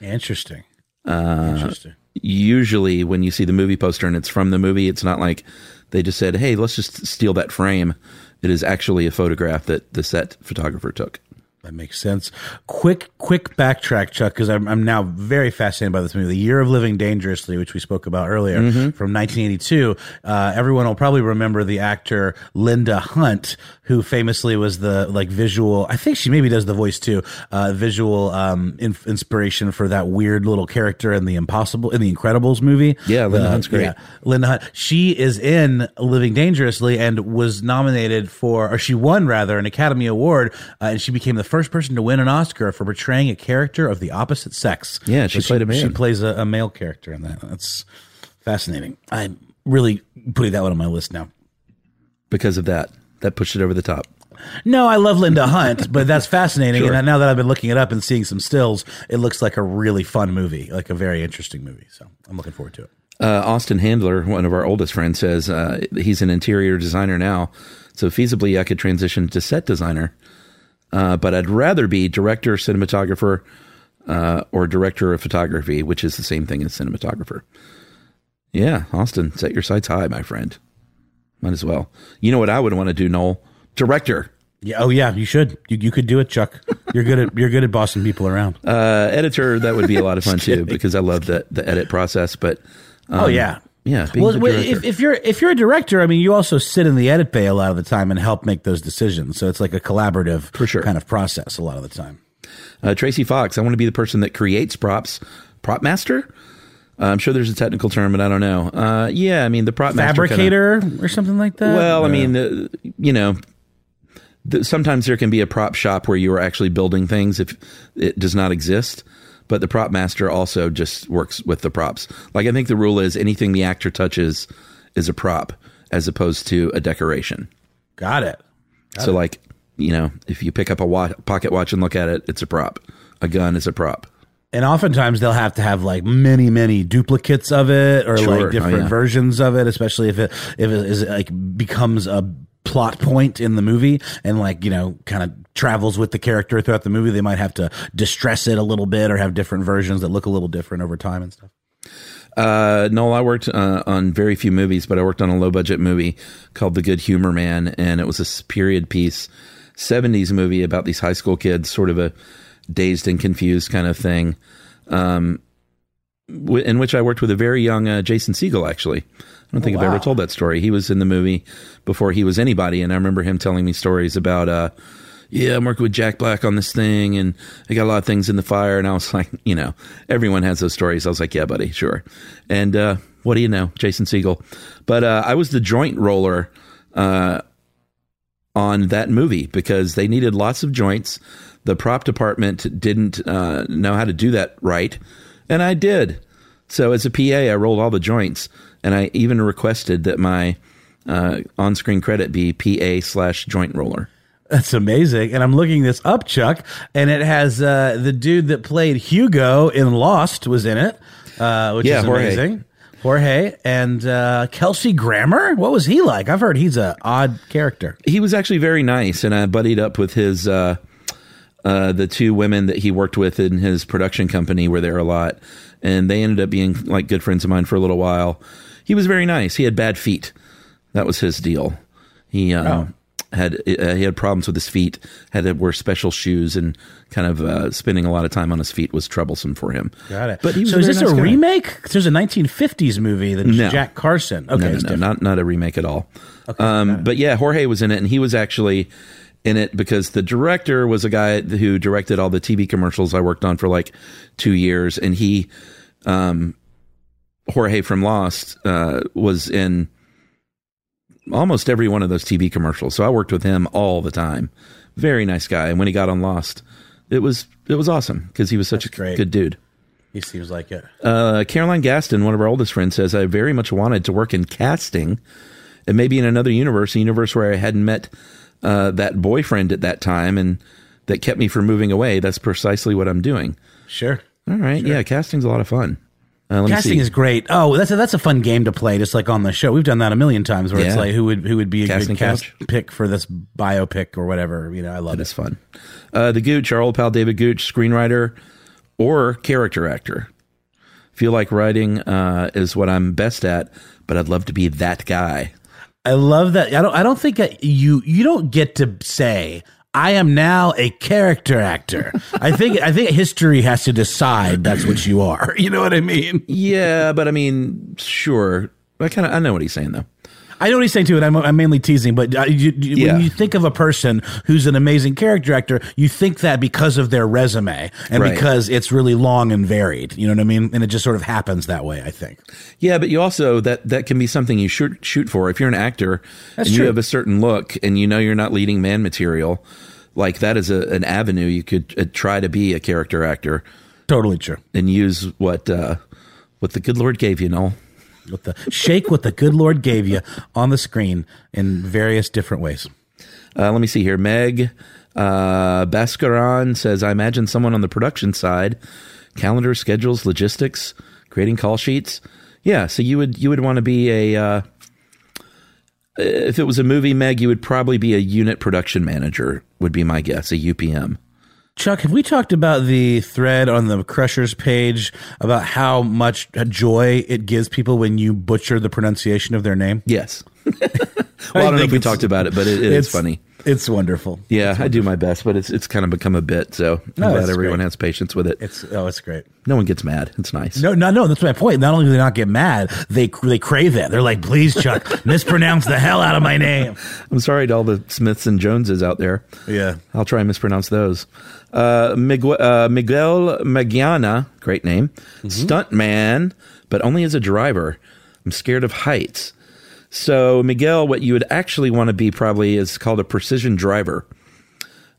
[0.00, 0.64] Interesting.
[1.06, 1.94] Uh, Interesting.
[2.14, 5.44] usually when you see the movie poster and it's from the movie, it's not like
[5.90, 7.94] they just said, "Hey, let's just steal that frame."
[8.42, 11.20] It is actually a photograph that the set photographer took.
[11.62, 12.30] That makes sense.
[12.66, 16.28] Quick, quick backtrack, Chuck, because I'm, I'm now very fascinated by this movie.
[16.28, 18.58] The Year of Living Dangerously, which we spoke about earlier
[18.92, 19.96] from 1982.
[20.22, 25.86] Uh, everyone will probably remember the actor Linda Hunt, who famously was the like visual,
[25.90, 30.08] I think she maybe does the voice too, uh, visual um, in, inspiration for that
[30.08, 32.96] weird little character in the Impossible, in the Incredibles movie.
[33.06, 33.82] Yeah, Linda The- Hunt's great.
[33.82, 33.92] yeah,
[34.22, 34.62] Linda Hunt.
[34.72, 40.06] She is in Living Dangerously and was nominated for, or she won rather, an Academy
[40.06, 43.36] Award, uh, and she became the first person to win an Oscar for portraying a
[43.36, 44.98] character of the opposite sex.
[45.06, 45.80] Yeah, she played a man.
[45.80, 47.40] She plays a, a male character in that.
[47.40, 47.84] That's
[48.40, 48.96] fascinating.
[49.12, 50.00] I'm really
[50.34, 51.28] putting that one on my list now.
[52.30, 52.90] because of that.
[53.24, 54.06] That pushed it over the top.
[54.66, 56.82] No, I love Linda Hunt, but that's fascinating.
[56.82, 56.92] Sure.
[56.92, 59.56] And now that I've been looking it up and seeing some stills, it looks like
[59.56, 61.86] a really fun movie, like a very interesting movie.
[61.90, 62.90] So I'm looking forward to it.
[63.18, 67.50] Uh, Austin Handler, one of our oldest friends, says uh, he's an interior designer now.
[67.94, 70.14] So feasibly, I could transition to set designer.
[70.92, 73.40] Uh, but I'd rather be director, cinematographer,
[74.06, 77.40] uh, or director of photography, which is the same thing as cinematographer.
[78.52, 80.58] Yeah, Austin, set your sights high, my friend.
[81.44, 81.90] Might as well.
[82.20, 83.38] You know what I would want to do, Noel?
[83.76, 84.30] Director.
[84.62, 84.78] Yeah.
[84.78, 85.14] Oh, yeah.
[85.14, 85.58] You should.
[85.68, 86.58] You, you could do it, Chuck.
[86.94, 88.58] You're good at you're good at bossing people around.
[88.66, 91.68] Uh, editor, that would be a lot of fun too, because I love the, the
[91.68, 92.34] edit process.
[92.34, 92.60] But
[93.10, 93.58] oh yeah.
[93.84, 94.70] yeah, being Well, the well, director.
[94.78, 97.30] if, if you're if you're a director, I mean, you also sit in the edit
[97.30, 99.36] bay a lot of the time and help make those decisions.
[99.36, 100.82] So it's like a collaborative For sure.
[100.82, 102.20] kind of process a lot of the time.
[102.82, 105.20] Uh, Tracy Fox, I want to be the person that creates props.
[105.60, 106.32] Prop master?
[107.00, 108.68] Uh, I'm sure there's a technical term, but I don't know.
[108.68, 110.26] Uh, yeah, I mean, the prop master.
[110.28, 111.74] kinda- Fabricator or something like that.
[111.76, 113.36] well, I mean, uh, you know,
[114.50, 117.56] th- sometimes there can be a prop shop where you are actually building things if
[117.96, 119.02] it does not exist.
[119.46, 122.08] But the prop master also just works with the props.
[122.32, 124.48] Like, I think the rule is anything the actor touches
[124.94, 125.52] is a prop
[125.90, 127.48] as opposed to a decoration.
[127.96, 128.40] got it.
[128.98, 129.40] so, like,
[129.76, 132.40] you know, if you pick up a wa- pocket watch and look at it, it's
[132.42, 132.78] a prop.
[133.20, 134.06] A gun is a prop.
[134.54, 138.28] And oftentimes they'll have to have like many, many duplicates of it or Sure.
[138.28, 138.88] like Oh, different yeah.
[138.88, 142.32] versions of it, especially if it if it is like becomes a
[142.64, 146.60] plot point in the movie and like you know kind of travels with the character
[146.62, 147.10] throughout the movie.
[147.10, 150.24] They might have to distress it a little bit or have different versions that look
[150.26, 151.50] a little different over time and stuff.
[152.36, 155.50] Uh, no, I worked uh, on very few movies, but I worked on a low
[155.50, 156.16] budget movie
[156.54, 159.28] called The Good Humor Man, and it was a period piece,
[159.76, 162.12] 70s movie about these high school kids, sort of a
[162.72, 164.36] dazed and confused kind of thing,
[164.88, 165.40] um,
[166.28, 169.00] w- in which I worked with a very young uh, Jason Segel, actually.
[169.00, 170.60] I don't think I've ever told that story.
[170.60, 171.44] He was in the movie
[171.84, 174.70] before he was anybody, and I remember him telling me stories about, uh,
[175.30, 177.34] yeah, I'm working with Jack Black on this thing, and
[177.70, 178.78] I got a lot of things in the fire.
[178.78, 179.74] And I was like, you know,
[180.08, 181.06] everyone has those stories.
[181.06, 182.02] I was like, yeah, buddy, sure.
[182.48, 184.42] And uh, what do you know, Jason Segel?
[184.86, 186.50] But uh, I was the joint roller
[186.94, 187.42] uh,
[188.54, 191.18] on that movie because they needed lots of joints.
[191.64, 194.98] The prop department didn't uh, know how to do that right,
[195.48, 196.20] and I did.
[196.68, 198.48] So as a PA, I rolled all the joints,
[198.82, 200.56] and I even requested that my
[201.08, 204.08] uh, on-screen credit be PA slash joint roller.
[204.50, 205.32] That's amazing.
[205.32, 209.68] And I'm looking this up, Chuck, and it has uh, the dude that played Hugo
[209.68, 210.98] in Lost was in it,
[211.38, 212.24] uh, which Yeah, is Jorge.
[212.26, 212.64] amazing.
[213.02, 215.54] Jorge and uh, Kelsey Grammer.
[215.56, 216.28] What was he like?
[216.30, 217.98] I've heard he's a odd character.
[218.06, 220.76] he was actually very nice, and I buddied up with his uh,
[221.64, 225.04] uh, the two women that he worked with in his production company were there a
[225.04, 225.38] lot,
[225.82, 228.40] and they ended up being like good friends of mine for a little while.
[228.84, 229.56] He was very nice.
[229.56, 230.32] He had bad feet.
[230.92, 231.72] That was his deal.
[232.28, 232.94] He um,
[233.32, 234.98] had uh, he had problems with his feet.
[235.30, 236.76] Had to wear special shoes, and
[237.10, 239.90] kind of uh, spending a lot of time on his feet was troublesome for him.
[240.08, 240.40] Got it.
[240.42, 241.22] But he was so is this nice a guy.
[241.22, 241.64] remake?
[241.82, 243.70] 'Cause There's a 1950s movie that's No.
[243.70, 244.46] Jack Carson.
[244.50, 246.08] Okay, no, no, no, not not a remake at all.
[246.58, 248.88] um, but yeah, Jorge was in it, and he was actually
[249.44, 253.20] in it because the director was a guy who directed all the TV commercials I
[253.20, 253.92] worked on for like
[254.36, 255.48] two years, and he,
[256.06, 256.54] um,
[257.52, 259.88] Jorge from Lost, uh, was in
[261.32, 262.94] almost every one of those TV commercials.
[262.94, 264.50] So I worked with him all the time.
[264.96, 266.62] Very nice guy, and when he got on Lost,
[267.10, 269.16] it was it was awesome because he was such That's a great.
[269.16, 269.58] good dude.
[270.12, 270.84] He seems like it.
[271.02, 274.32] Uh, Caroline Gaston, one of our oldest friends, says, I very much wanted to work
[274.32, 275.18] in casting
[275.88, 278.08] and maybe in another universe, a universe where I hadn't met
[278.62, 280.58] uh, that boyfriend at that time and
[281.06, 282.20] that kept me from moving away.
[282.20, 283.56] That's precisely what I'm doing.
[283.86, 284.20] Sure.
[284.48, 284.82] All right.
[284.84, 285.98] Yeah, casting's a lot of fun.
[286.50, 286.98] Uh, Casting see.
[286.98, 287.46] is great.
[287.48, 289.72] Oh, that's a, that's a fun game to play, just like on the show.
[289.72, 291.86] We've done that a million times, where it's like who would who would be a
[291.86, 292.54] Casting good cast couch.
[292.68, 294.70] pick for this biopic or whatever.
[294.72, 295.22] You know, I love That it.
[295.22, 295.56] is fun.
[296.12, 298.36] Uh, the Gooch, our old pal David Gooch, screenwriter
[298.98, 300.28] or character actor.
[301.12, 303.72] Feel like writing uh, is what I'm best at,
[304.06, 305.54] but I'd love to be that guy.
[306.04, 306.74] I love that.
[306.74, 306.94] I don't.
[306.94, 309.62] I don't think that you you don't get to say
[309.94, 312.12] I am now a character actor.
[312.34, 315.54] I think I think history has to decide that's what you are.
[315.64, 316.42] You know what I mean?
[316.46, 318.70] Yeah, but I mean, sure.
[319.00, 320.04] I kind of I know what he's saying though.
[320.64, 322.14] I know what he's saying too, and I'm, I'm mainly teasing.
[322.14, 323.12] But uh, you, you, Yeah.
[323.12, 326.96] when you think of a person who's an amazing character actor, you think that because
[326.96, 328.32] of their resume and Right.
[328.34, 330.16] because it's really long and varied.
[330.16, 330.70] You know what I mean?
[330.72, 332.02] And it just sort of happens that way.
[332.02, 332.38] I think.
[332.78, 335.50] Yeah, but you also that that can be something you shoot shoot for.
[335.50, 336.22] If you're an actor
[336.56, 336.84] That's and true.
[336.84, 339.62] you have a certain look and you know you're not leading man material,
[340.14, 343.62] like that is a, an avenue you could uh, try to be a character actor
[344.06, 344.56] Totally true.
[344.72, 345.96] and use what uh,
[346.60, 347.74] what the good Lord gave you, Noel.
[348.30, 350.20] With the shake what the good Lord gave you
[350.54, 352.88] on the screen in various different ways.
[353.56, 354.16] Uh, let me see here.
[354.16, 354.70] Meg
[355.14, 355.86] uh,
[356.74, 358.78] says, I imagine someone on the production side,
[359.36, 360.94] calendar, schedules, logistics,
[361.30, 362.20] creating call sheets.
[362.62, 364.62] Yeah, so you would you would want to be a uh,
[366.16, 369.64] if it was a movie, Meg, you would probably be a unit production manager.
[369.80, 371.18] Would be my guess, a UPM.
[371.76, 377.24] Chuck, have we talked about the thread on the Crushers page about how much joy
[377.28, 380.02] it gives people when you butcher the pronunciation of their name?
[380.06, 380.44] Yes.
[380.64, 383.40] well, I don't know think if we talked about it, but it, it is funny.
[383.66, 384.40] It's wonderful.
[384.48, 386.74] Yeah, I do my best, but it's it's kind of become a bit.
[386.74, 387.84] So I'm No, glad everyone great.
[387.84, 388.58] has patience with it.
[388.60, 389.44] It's oh, it's great.
[389.66, 390.32] no one gets mad.
[390.38, 390.80] It's nice.
[390.82, 391.26] No, no, no.
[391.26, 391.80] That's my point.
[391.80, 394.10] Not only do they not get mad, they they crave it.
[394.10, 396.94] They're like, please, Chuck, mispronounce the hell out of my name.
[397.30, 399.44] I'm sorry to all the Smiths and Joneses out there.
[399.66, 399.96] Yeah.
[400.12, 401.26] I'll try and mispronounce those.
[401.72, 405.08] Uh, Miguel, uh, Miguel Magiana, great name,
[405.44, 406.52] stuntman,
[406.90, 407.98] but only as a driver.
[408.44, 409.52] I'm scared of heights.
[410.14, 414.24] So, Miguel, what you would actually want to be probably is called a precision driver.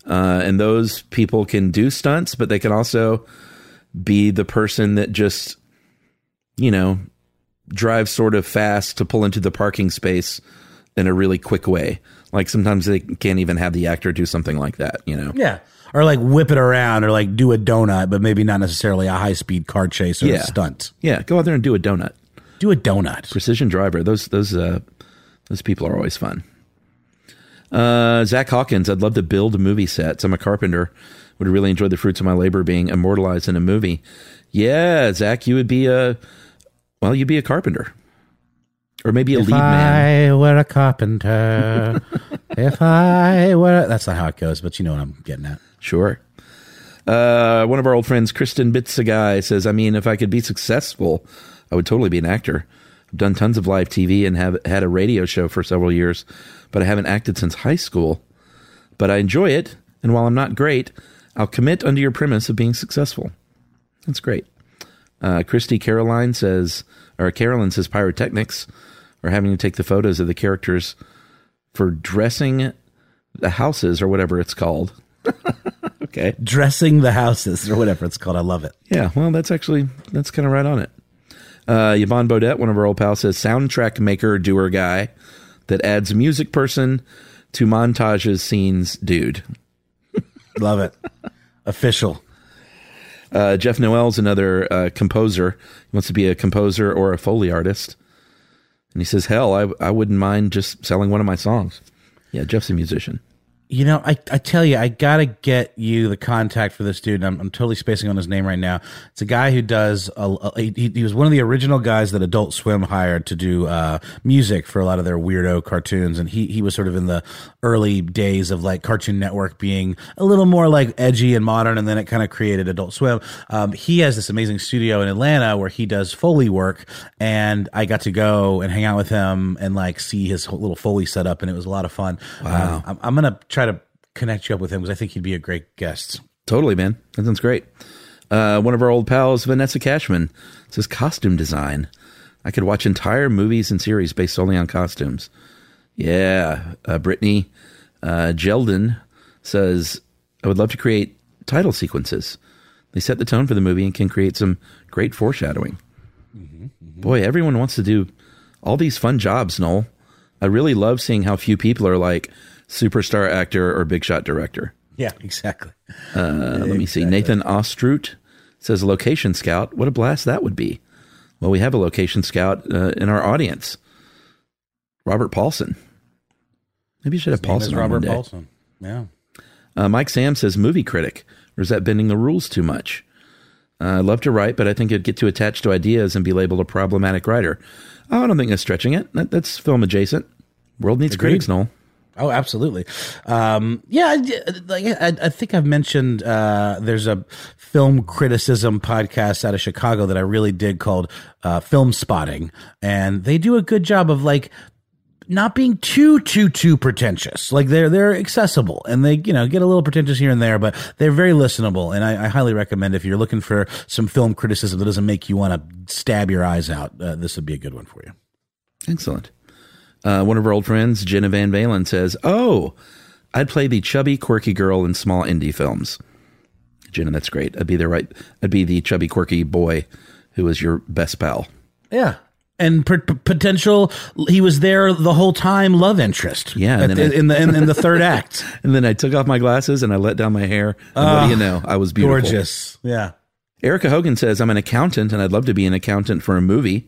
[0.07, 3.25] Uh, and those people can do stunts, but they can also
[4.03, 5.57] be the person that just,
[6.55, 6.97] you know,
[7.67, 10.39] drives sort of fast to pull into the parking space
[10.95, 11.99] in a really quick way.
[12.31, 15.33] Like sometimes they can't even have the actor do something like that, you know?
[15.35, 15.59] Yeah.
[15.93, 19.13] Or like whip it around or like do a donut, but maybe not necessarily a
[19.13, 20.35] high speed car chase or Yeah.
[20.35, 20.91] a stunt.
[21.01, 22.13] Yeah, go out there and do a donut.
[22.59, 23.29] Do a donut.
[23.31, 24.03] Precision driver.
[24.03, 24.79] Those those uh
[25.49, 26.43] those people are always fun.
[27.71, 28.89] Uh, Zach Hawkins.
[28.89, 30.23] I'd love to build movie sets.
[30.23, 30.91] I'm a carpenter.
[31.39, 34.01] Would really enjoy the fruits of my labor being immortalized in a movie.
[34.51, 36.17] Yeah, Zach, you would be a
[37.01, 37.93] well, you'd be a carpenter,
[39.03, 40.29] or maybe a If lead man.
[40.29, 42.01] If I were a carpenter,
[42.57, 43.85] if I were.
[43.87, 45.59] That's not how it goes, but you know what I'm getting at.
[45.79, 46.21] Sure.
[47.05, 50.39] Uh, one of our old friends, Kristen Bitsagai, says, I mean, if I could be
[50.39, 51.25] successful,
[51.71, 52.65] I would totally be an actor.
[53.07, 56.25] I've done tons of live TV and have had a radio show for several years,
[56.71, 58.21] but I haven't acted since high school.
[58.97, 60.91] But I enjoy it, and while I'm not great,
[61.35, 63.31] I'll commit under your premise of being successful.
[64.05, 64.45] That's great.
[65.21, 66.83] Uh, Christy Caroline says,
[67.17, 68.67] or Carolyn says, pyrotechnics
[69.23, 70.95] are having to take the photos of the characters
[71.73, 72.73] for dressing
[73.33, 74.93] the houses or whatever it's called.
[76.03, 76.35] okay.
[76.41, 78.37] Dressing the houses or whatever it's called.
[78.37, 78.73] I love it.
[78.89, 80.89] Yeah, well, that's actually that's kind of right on it.
[81.67, 85.09] Uh, Yvonne Bodette, one of our old pals, says soundtrack maker, doer guy
[85.67, 87.01] that adds music person
[87.53, 89.43] to montages, scenes, dude.
[90.59, 90.93] Love it.
[91.65, 92.21] Official.
[93.31, 95.57] Uh, Jeff Noel's another uh, composer.
[95.91, 97.95] He wants to be a composer or a foley artist,
[98.93, 101.81] and he says, "Hell, I I wouldn't mind just selling one of my songs."
[102.31, 103.19] Yeah, Jeff's a musician.
[103.67, 107.23] You know, I, I tell you, I gotta get you the contact for this dude.
[107.23, 108.79] I'm, I'm totally spacing on his name right now.
[109.11, 110.09] It's a guy who does.
[110.15, 110.21] A,
[110.55, 113.65] a- he, he was one of the original guys that Adult Swim hired to do
[113.65, 116.95] uh, music for a lot of their weirdo cartoons, and he he was sort of
[116.95, 117.23] in the
[117.63, 121.87] early days of like Cartoon Network being a little more like edgy and modern, and
[121.87, 123.19] then it kind of created Adult Swim.
[123.49, 126.85] Um, he has this amazing studio in Atlanta where he does foley work,
[127.19, 130.75] and I got to go and hang out with him and like see his little
[130.75, 132.19] foley setup, and it was a lot of fun.
[132.43, 132.83] Wow.
[132.85, 133.79] I'm, I'm gonna try to
[134.13, 136.21] connect you up with him because I think he'd be a great guest.
[136.45, 136.97] Totally, man.
[137.15, 137.65] That sounds great.
[138.29, 140.29] Uh, one of our old pals, Vanessa Cashman,
[140.69, 141.87] says costume design.
[142.43, 145.29] I could watch entire movies and series based solely on costumes.
[145.95, 146.73] Yeah.
[146.85, 147.49] Uh, Brittany
[148.03, 148.99] uh, Jeldon
[149.41, 150.01] says,
[150.43, 152.37] I would love to create title sequences.
[152.91, 154.57] They set the tone for the movie and can create some
[154.91, 155.77] great foreshadowing.
[156.81, 158.07] Boy, everyone wants to do
[158.61, 159.85] all these fun jobs, Noel.
[160.41, 162.31] I really love seeing how few people are like
[162.67, 164.73] superstar actor or big shot director.
[164.97, 165.71] Yeah, exactly.
[166.15, 167.03] Uh, let me see.
[167.05, 168.15] Nathan Ostrut
[168.59, 169.73] says location scout.
[169.73, 170.79] What a blast that would be.
[171.39, 173.77] Well, we have a location scout uh, in our audience.
[175.05, 175.75] Robert Paulson.
[177.03, 178.05] Maybe you should have Name is Paulson Robert.
[178.05, 178.47] Paulson.
[178.79, 179.05] Yeah.
[179.75, 181.25] Uh, Mike Sam says movie critic.
[181.57, 183.05] Or is that bending the rules too much?
[183.79, 186.23] Uh, I love to write, but I think I'd get too attached to ideas and
[186.23, 187.59] be labeled a problematic writer.
[188.09, 189.11] Oh, I don't think that's stretching it.
[189.13, 190.25] That, that's film adjacent.
[190.79, 191.29] World needs Agreed.
[191.31, 191.69] critics, Noel.
[192.17, 192.85] Oh, absolutely.
[193.25, 194.15] Um, yeah,
[194.69, 197.25] I- I, I think I've mentioned uh, there's a
[197.57, 201.11] film criticism podcast out of Chicago that I really dig called
[201.43, 202.51] uh, Film Spotting,
[202.81, 204.49] and they do a good job of like
[205.27, 207.51] not being too too too pretentious.
[207.51, 210.57] Like they're they're accessible and they you know get a little pretentious here and there,
[210.59, 211.93] but they're very listenable.
[211.95, 215.27] And I, I highly recommend if you're looking for some film criticism that doesn't make
[215.27, 215.53] you want
[215.87, 218.13] to stab your eyes out, uh, this would be a good one for you.
[218.87, 219.31] Excellent.
[220.05, 222.73] Uh, one of our old friends, Jenna Van Valen, says, "Oh,
[223.33, 225.99] I'd play the chubby, quirky girl in small indie films."
[226.91, 227.57] Jenna, that's great.
[227.59, 228.09] I'd be the right.
[228.41, 229.85] I'd be the chubby, quirky boy
[230.33, 231.47] who was your best pal.
[231.91, 232.15] Yeah.
[232.57, 233.91] And p- potential,
[234.29, 235.73] he was there the whole time.
[235.73, 238.45] Love interest, Yeah, and at I- in the in, in the third act.
[238.63, 240.77] And then I took off my glasses and I let down my hair.
[240.95, 241.61] And what do you know?
[241.65, 242.21] I was beautiful.
[242.21, 243.11] Gorgeous, yeah.
[243.63, 246.41] Erica Hogan says, I'm an accountant and I'd love to be an accountant for a
[246.41, 246.87] movie.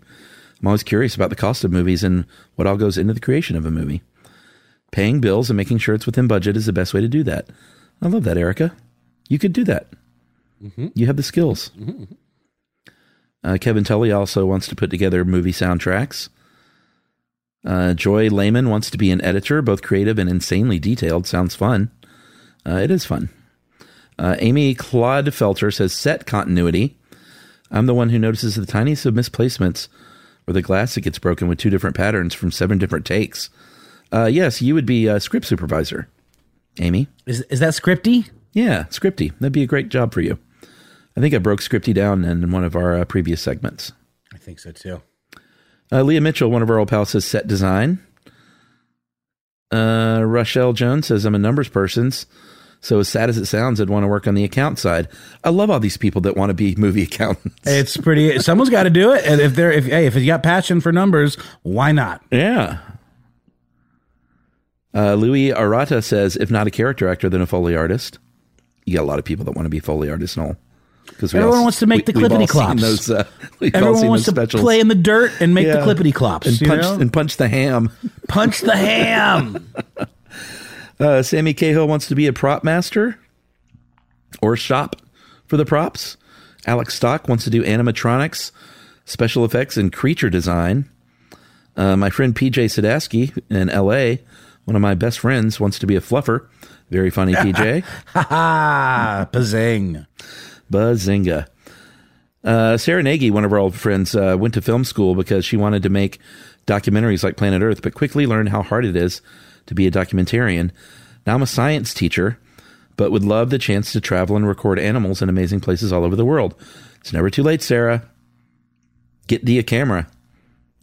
[0.60, 3.56] I'm always curious about the cost of movies and what all goes into the creation
[3.56, 4.02] of a movie.
[4.92, 7.48] Paying bills and making sure it's within budget is the best way to do that.
[8.02, 8.74] I love that, Erica.
[9.28, 9.88] You could do that.
[10.96, 11.72] You have the skills.
[13.44, 16.30] Uh, Kevin Tully also wants to put together movie soundtracks.
[17.66, 21.28] Uh, Joy Lehman wants to be an editor, both creative and insanely detailed.
[21.28, 21.92] Sounds fun.
[22.66, 23.30] Uh, it is fun.
[24.18, 26.98] Uh, Amy Claude-Felter says set continuity.
[27.70, 29.90] I'm the one who notices the tiniest of misplacements
[30.48, 33.50] or the glass that gets broken with two different patterns from seven different takes.
[34.12, 36.08] Uh, yes, you would be a script supervisor,
[36.80, 37.08] Amy.
[37.26, 38.30] Is is that scripty?
[38.54, 39.34] Yeah, scripty.
[39.40, 40.40] That'd be a great job for you.
[41.16, 43.92] I think I broke scripty down in one of our uh, previous segments.
[44.34, 45.02] I think so too.
[45.92, 48.00] Uh, Leah Mitchell, one of our old pals, says set design.
[49.72, 52.12] Uh, Rochelle Jones says I'm a numbers person,
[52.82, 55.08] so as sad as it sounds, I'd want to work on the account side.
[55.44, 57.56] I love all these people that want to be movie accountants.
[57.66, 58.40] It's pretty.
[58.40, 60.92] Someone's got to do it, and if they're if hey if you got passion for
[60.92, 62.22] numbers, why not?
[62.32, 62.80] Yeah.
[64.94, 68.18] Uh, Louis Arata says, if not a character actor, then a Foley artist.
[68.86, 70.56] You got a lot of people that want to be Foley artists and all.
[71.06, 72.82] Because Everyone wants to make the clippity clops.
[72.82, 73.26] Those, uh,
[73.62, 74.62] Everyone wants to specials.
[74.62, 77.92] play in the dirt and make the clippity clops and punch and punch the ham.
[78.28, 79.72] punch the ham.
[81.00, 83.20] Uh, Sammy Cahill wants to be a prop master
[84.42, 84.96] or shop
[85.46, 86.18] for the props.
[86.66, 88.52] Alex Stock wants to do animatronics,
[89.06, 90.90] special effects, and creature design.
[91.76, 94.24] Uh, my friend PJ Sadasky in LA,
[94.66, 96.48] one of my best friends, wants to be a fluffer.
[96.90, 97.84] Very funny, PJ.
[98.08, 99.30] Ha ha!
[99.32, 100.06] Bazing.
[100.72, 101.48] Bazinga.
[102.44, 105.58] Uh, Sarah Nagy, one of our old friends, uh, went to film school because she
[105.58, 106.20] wanted to make
[106.66, 109.22] documentaries like Planet Earth, but quickly learned how hard it is
[109.68, 110.72] to be a documentarian.
[111.26, 112.40] Now I'm a science teacher,
[112.96, 116.16] but would love the chance to travel and record animals in amazing places all over
[116.16, 116.56] the world.
[117.00, 118.10] It's never too late, Sarah.
[119.28, 120.08] Get thee a camera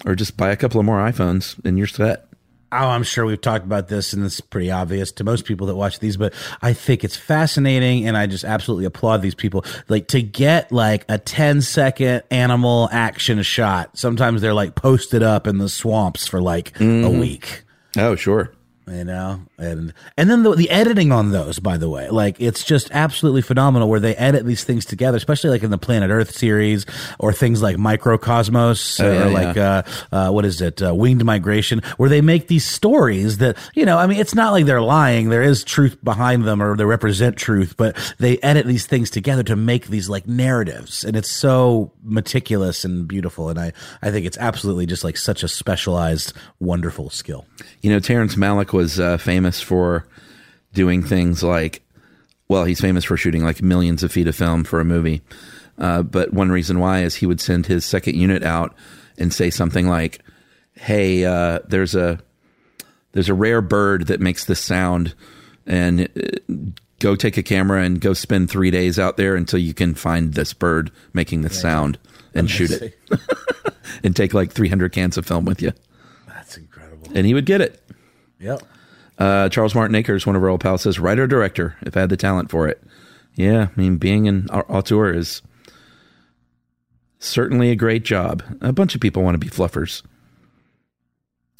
[0.05, 2.29] or just buy a couple of more iPhones and you're set.
[2.77, 5.77] Oh, I'm sure we've talked about this, and it's pretty obvious to most people that
[5.77, 6.17] watch these.
[6.17, 9.65] But I think it's fascinating, and I just absolutely applaud these people.
[9.87, 13.97] Like to get like a 10 second animal action shot.
[13.97, 17.21] Sometimes they're like posted up in the swamps for like a mm-hmm.
[17.21, 17.63] week.
[17.97, 18.53] Oh, sure.
[18.87, 22.65] You know and and then the, the editing on those by the way like it's
[22.65, 26.33] just absolutely phenomenal where they edit these things together especially like in the planet earth
[26.33, 26.87] series
[27.19, 29.83] or things like microcosmos Oh, yeah, or like uh,
[30.13, 30.83] uh what is it?
[30.83, 34.53] Uh, winged migration where they make these stories that you know i mean it's not
[34.53, 35.29] like they're lying.
[35.29, 39.43] There is truth behind them or they represent truth but they edit these things together
[39.45, 41.05] to make these like narratives.
[41.05, 43.49] And it's so meticulous and beautiful.
[43.49, 47.47] And i i think it's absolutely just like such a specialized wonderful skill.
[47.81, 50.07] You know, Terrence Malick was uh, famous for
[50.73, 51.83] doing things like,
[52.49, 55.21] well, he's famous for shooting like millions of feet of film for a movie.
[55.77, 58.75] Uh, but one reason why is he would send his second unit out
[59.19, 60.21] and say something like,
[60.73, 62.21] "Hey, uh, there's a
[63.13, 65.15] there's a rare bird that makes this sound,
[65.67, 66.55] and uh,
[67.01, 70.33] go take a camera and go spend three days out there until you can find
[70.35, 71.99] this bird making this sound
[72.35, 72.99] and shoot it,
[74.05, 75.73] and take like 300 cans of film with you."
[76.29, 77.83] that's incredible And he would get it.
[78.39, 78.63] Yep.
[79.19, 82.09] Uh, Charles Martin Akers, one of our old pals, says writer director if I had
[82.11, 82.83] the talent for it.
[83.37, 85.43] Yeah, I mean, being an au- auteur is
[87.19, 88.43] certainly a great job.
[88.61, 90.03] A bunch of people want to be fluffers.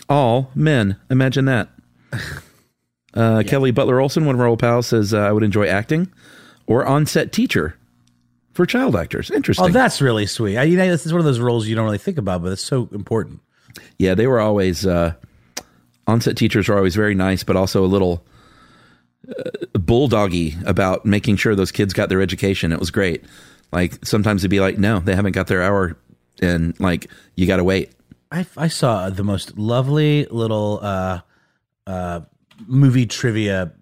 [0.09, 0.97] All men.
[1.11, 1.71] Imagine that.
[3.17, 6.11] Uh, Kelly Butler Olson, one of our old pals, says uh, I would enjoy acting
[6.67, 7.77] or on set teacher
[8.55, 9.31] for child actors.
[9.31, 9.67] Interesting.
[9.67, 10.59] Oh, that's really sweet.
[10.59, 12.51] I, you know, this is one of those roles you don't really think about, but
[12.51, 13.39] it's so important.
[14.01, 15.15] yeah, they were always uh,
[16.07, 18.25] on-set teachers are always very nice, but also a little
[19.29, 22.73] uh, bulldoggy about making sure those kids got their education.
[22.73, 23.25] It was great.
[23.73, 25.97] Like sometimes it'd be like, no, they haven't got their hour,
[26.41, 27.93] and like you got to wait.
[28.31, 31.21] I, I saw the most lovely little uh,
[31.87, 32.21] uh,
[32.67, 33.73] movie trivia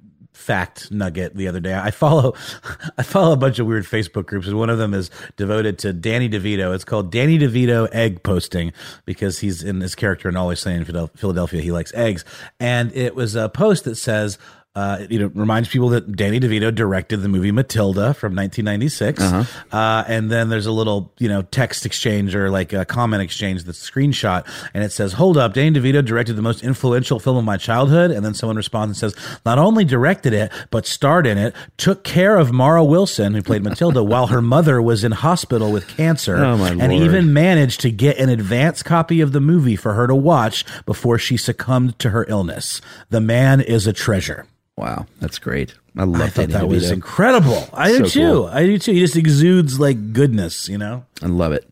[0.43, 1.75] fact nugget the other day.
[1.75, 2.35] I follow
[2.99, 5.93] I follow a bunch of weird Facebook groups, and one of them is devoted to
[5.93, 6.75] Danny DeVito.
[6.75, 8.73] It's called Danny DeVito Egg Posting
[9.05, 12.25] because he's in his character and always saying in Philadelphia he likes eggs.
[12.59, 14.37] And it was a post that says
[14.75, 19.21] uh, you know, reminds people that Danny DeVito directed the movie Matilda from 1996.
[19.21, 19.77] Uh-huh.
[19.77, 23.65] Uh, and then there's a little, you know, text exchange or like a comment exchange
[23.65, 24.47] that's screenshot.
[24.73, 28.11] And it says, Hold up, Danny DeVito directed the most influential film of my childhood.
[28.11, 32.03] And then someone responds and says, Not only directed it, but starred in it, took
[32.03, 36.37] care of Mara Wilson, who played Matilda, while her mother was in hospital with cancer.
[36.37, 36.93] Oh, my and Lord.
[36.93, 41.19] even managed to get an advance copy of the movie for her to watch before
[41.19, 42.81] she succumbed to her illness.
[43.11, 44.47] The man is a treasure.
[44.77, 45.75] Wow, that's great.
[45.97, 46.93] I love I thought Danny that was DeVito.
[46.95, 47.69] incredible.
[47.75, 48.21] I do too.
[48.21, 48.47] cool.
[48.47, 48.93] I do too.
[48.93, 51.05] He just exudes like goodness, you know.
[51.23, 51.69] I love it.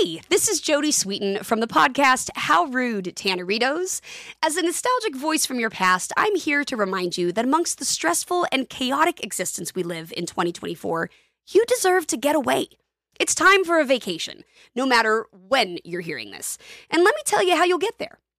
[0.00, 4.00] Hey, this is Jodie Sweetin from the podcast How Rude Tanneritos.
[4.44, 7.84] As a nostalgic voice from your past, I'm here to remind you that amongst the
[7.84, 11.10] stressful and chaotic existence we live in 2024,
[11.48, 12.68] you deserve to get away.
[13.18, 14.44] It's time for a vacation,
[14.76, 16.58] no matter when you're hearing this.
[16.90, 18.20] And let me tell you how you'll get there.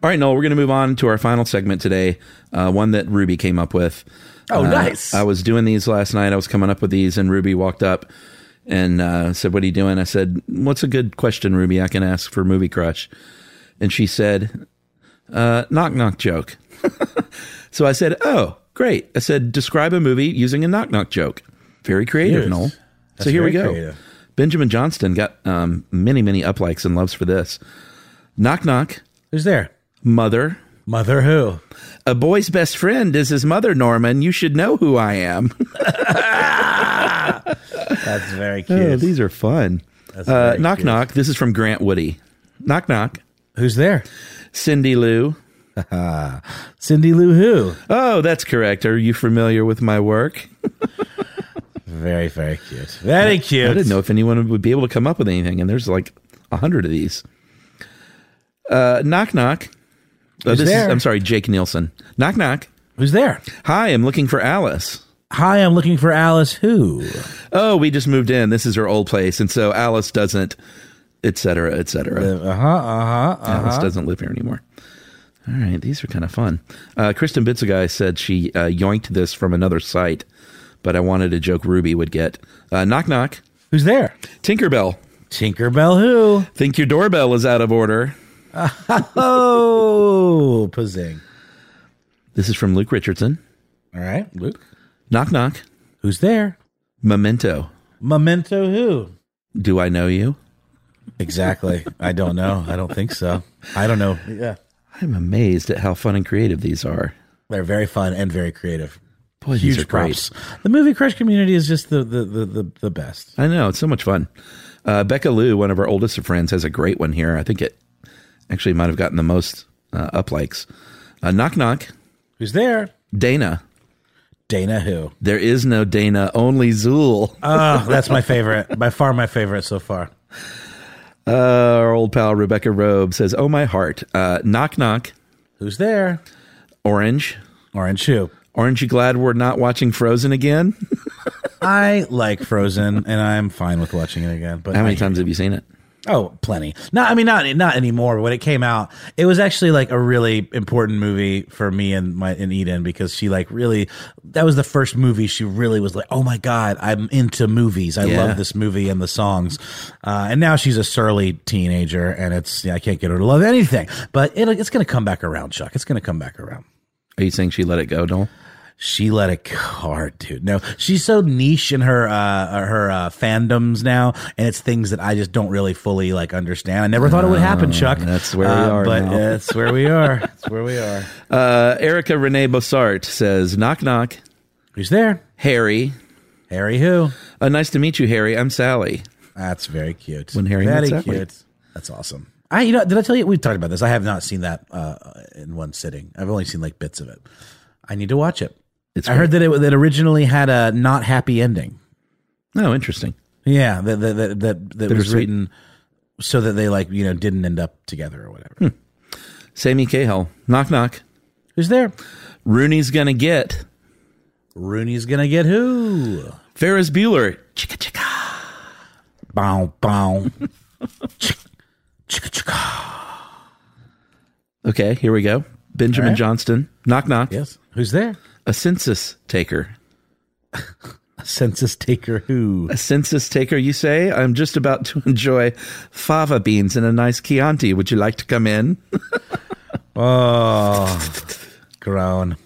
[0.00, 2.18] All right, Noel, we're going to move on to our final segment today,
[2.52, 4.04] uh, one that Ruby came up with.
[4.50, 5.12] Oh, Uh, nice.
[5.12, 6.32] I was doing these last night.
[6.32, 8.06] I was coming up with these, and Ruby walked up
[8.64, 9.98] and uh, said, What are you doing?
[9.98, 13.10] I said, What's a good question, Ruby, I can ask for Movie Crush?
[13.80, 14.66] And she said,
[15.32, 16.56] uh, Knock knock joke.
[17.72, 19.10] so I said, Oh, great.
[19.16, 21.42] I said, Describe a movie using a knock knock joke.
[21.84, 22.48] Very creative.
[22.48, 22.70] Noel.
[23.16, 23.70] That's so here we go.
[23.70, 23.98] creative.
[24.36, 27.58] Benjamin Johnston got um, many, many uplikes and loves for this.
[28.36, 29.72] Knock knock, Who's there?
[30.02, 30.58] Mother.
[30.86, 31.60] Mother who?
[32.06, 34.22] A boy's best friend is his mother, Norman.
[34.22, 35.52] You should know who I am.
[38.04, 38.80] That's very cute.
[38.80, 39.82] Oh, these are fun.
[40.16, 40.86] Uh, knock cute.
[40.86, 41.12] knock.
[41.12, 42.18] This is from Grant Woody.
[42.60, 43.18] Knock knock.
[43.56, 44.02] Who's there?
[44.52, 45.36] Cindy Lou.
[46.78, 47.74] Cindy Lou Who.
[47.90, 48.86] Oh, that's correct.
[48.86, 50.48] Are you familiar with my work?
[51.86, 52.90] Very, very cute.
[53.00, 53.70] Very cute.
[53.70, 55.88] I didn't know if anyone would be able to come up with anything, and there's
[55.88, 56.12] like
[56.52, 57.24] a hundred of these.
[58.70, 59.68] Uh, knock knock.
[60.46, 60.90] Oh, Who's this is, there?
[60.90, 61.90] I'm sorry, Jake Nielsen.
[62.16, 62.68] Knock knock.
[62.96, 63.40] Who's there?
[63.64, 65.04] Hi, I'm looking for Alice.
[65.32, 67.06] Hi, I'm looking for Alice Who.
[67.52, 68.50] Oh, we just moved in.
[68.50, 70.56] This is her old place, and so Alice doesn't,
[71.22, 72.36] etc., cetera, et cetera.
[72.36, 72.68] Uh huh.
[72.68, 73.36] Uh huh.
[73.42, 74.62] Uh Alice doesn't live here anymore.
[75.46, 76.60] All right, these are kind of fun.
[76.96, 80.24] Uh, Kristen Bitsaguy said she uh, yoinked this from another site,
[80.82, 82.38] but I wanted a joke Ruby would get.
[82.70, 83.40] Uh, knock knock.
[83.70, 84.14] Who's there?
[84.42, 84.96] Tinkerbell.
[85.30, 86.42] Tinkerbell who?
[86.54, 88.14] Think your doorbell is out of order.
[89.16, 91.20] Oh, Pazing.
[92.34, 93.38] This is from Luke Richardson.
[93.94, 94.60] All right, Luke.
[95.10, 95.62] Knock knock.
[96.00, 96.58] Who's there?
[97.02, 97.70] Memento.
[98.00, 99.10] Memento who?
[99.60, 100.36] Do I know you?
[101.18, 101.84] Exactly.
[101.98, 102.64] I don't know.
[102.68, 103.42] I don't think so.
[103.74, 104.18] I don't know.
[104.28, 104.56] Yeah.
[105.00, 107.14] I'm amazed at how fun and creative these are.
[107.48, 109.00] They're very fun and very creative.
[109.40, 110.30] Boy, these Huge are great.
[110.62, 113.34] The movie Crush community is just the the the, the, the best.
[113.38, 114.28] I know it's so much fun.
[114.84, 117.36] Uh, Becca Lou, one of our oldest of friends, has a great one here.
[117.36, 117.78] I think it
[118.50, 120.66] actually might have gotten the most uh, up likes.
[121.22, 121.88] Uh, knock knock.
[122.38, 122.90] Who's there?
[123.16, 123.62] Dana.
[124.48, 125.12] Dana who?
[125.20, 127.36] There is no Dana, only Zuul.
[127.42, 128.78] Oh, that's my favorite.
[128.78, 130.10] By far my favorite so far.
[131.26, 131.32] Uh,
[131.80, 135.12] our old pal Rebecca Robe says, "Oh my heart." Uh, knock knock.
[135.58, 136.22] Who's there?
[136.84, 137.36] Orange.
[137.74, 138.30] Orange who?
[138.54, 140.74] Aren't you glad we're not watching Frozen again?
[141.62, 144.58] I like Frozen and I'm fine with watching it again.
[144.58, 145.64] But How many I- times have you seen it?
[146.06, 146.74] Oh, plenty.
[146.92, 148.16] Not, I mean, not not anymore.
[148.16, 151.92] But when it came out, it was actually like a really important movie for me
[151.92, 153.88] and my and Eden because she like really
[154.24, 157.98] that was the first movie she really was like, oh my god, I'm into movies.
[157.98, 158.24] I Yeah.
[158.26, 159.58] love this movie and the songs.
[160.04, 163.24] Uh, and now she's a surly teenager, and it's yeah, I can't get her to
[163.24, 163.88] love anything.
[164.12, 165.74] But it, it's going to come back around, Chuck.
[165.74, 166.64] It's going to come back around.
[167.18, 168.28] Are you saying she let it go, Noel?
[168.80, 170.44] She let it go dude.
[170.44, 175.00] No, she's so niche in her uh, her uh, fandoms now, and it's things that
[175.00, 176.84] I just don't really fully like understand.
[176.84, 177.98] I never thought it would happen, Chuck.
[178.00, 180.18] Oh, that's where we Uh, are but that's where we are.
[180.20, 181.04] That's where we are.
[181.28, 184.16] Uh, Erica Renee Bossart says, "Knock knock."
[184.74, 185.24] Who's there?
[185.34, 185.92] Harry.
[186.48, 186.78] Harry.
[186.78, 187.08] Who?
[187.40, 188.38] Uh, nice to meet you, Harry.
[188.38, 189.02] I'm Sally.
[189.34, 190.36] That's very cute.
[190.36, 191.26] When Harry very met Sally.
[191.74, 192.32] That's awesome.
[192.52, 193.82] I you know did I tell you we've talked about this?
[193.82, 194.94] I have not seen that uh,
[195.34, 196.12] in one sitting.
[196.16, 197.20] I've only seen like bits of it.
[197.88, 198.56] I need to watch it.
[198.94, 201.78] It's I heard that it that originally had a not happy ending.
[202.56, 203.14] Oh, interesting.
[203.44, 205.50] Yeah, that that that, that, that was written
[206.20, 208.54] so that they like you know didn't end up together or whatever.
[208.58, 209.18] Hmm.
[209.54, 210.28] Sammy Cahill.
[210.46, 211.02] Knock knock.
[211.54, 211.92] Who's there?
[212.44, 213.64] Rooney's gonna get
[214.54, 216.30] Rooney's gonna get who?
[216.54, 217.38] Ferris Bueller.
[217.54, 218.04] Chicka chicka.
[219.34, 220.26] Bow bow.
[221.18, 221.36] Chick-
[222.08, 223.28] Chicka chicka.
[224.64, 225.44] Okay, here we go.
[225.74, 226.16] Benjamin right.
[226.18, 226.68] Johnston.
[226.86, 227.32] Knock knock.
[227.32, 227.58] Yes.
[227.72, 228.16] Who's there?
[228.48, 229.76] A census taker.
[230.54, 232.68] A census taker who?
[232.70, 234.10] A census taker, you say?
[234.10, 235.50] I'm just about to enjoy
[235.90, 237.74] fava beans and a nice Chianti.
[237.74, 238.78] Would you like to come in?
[240.00, 240.86] Oh,
[241.80, 242.36] groan.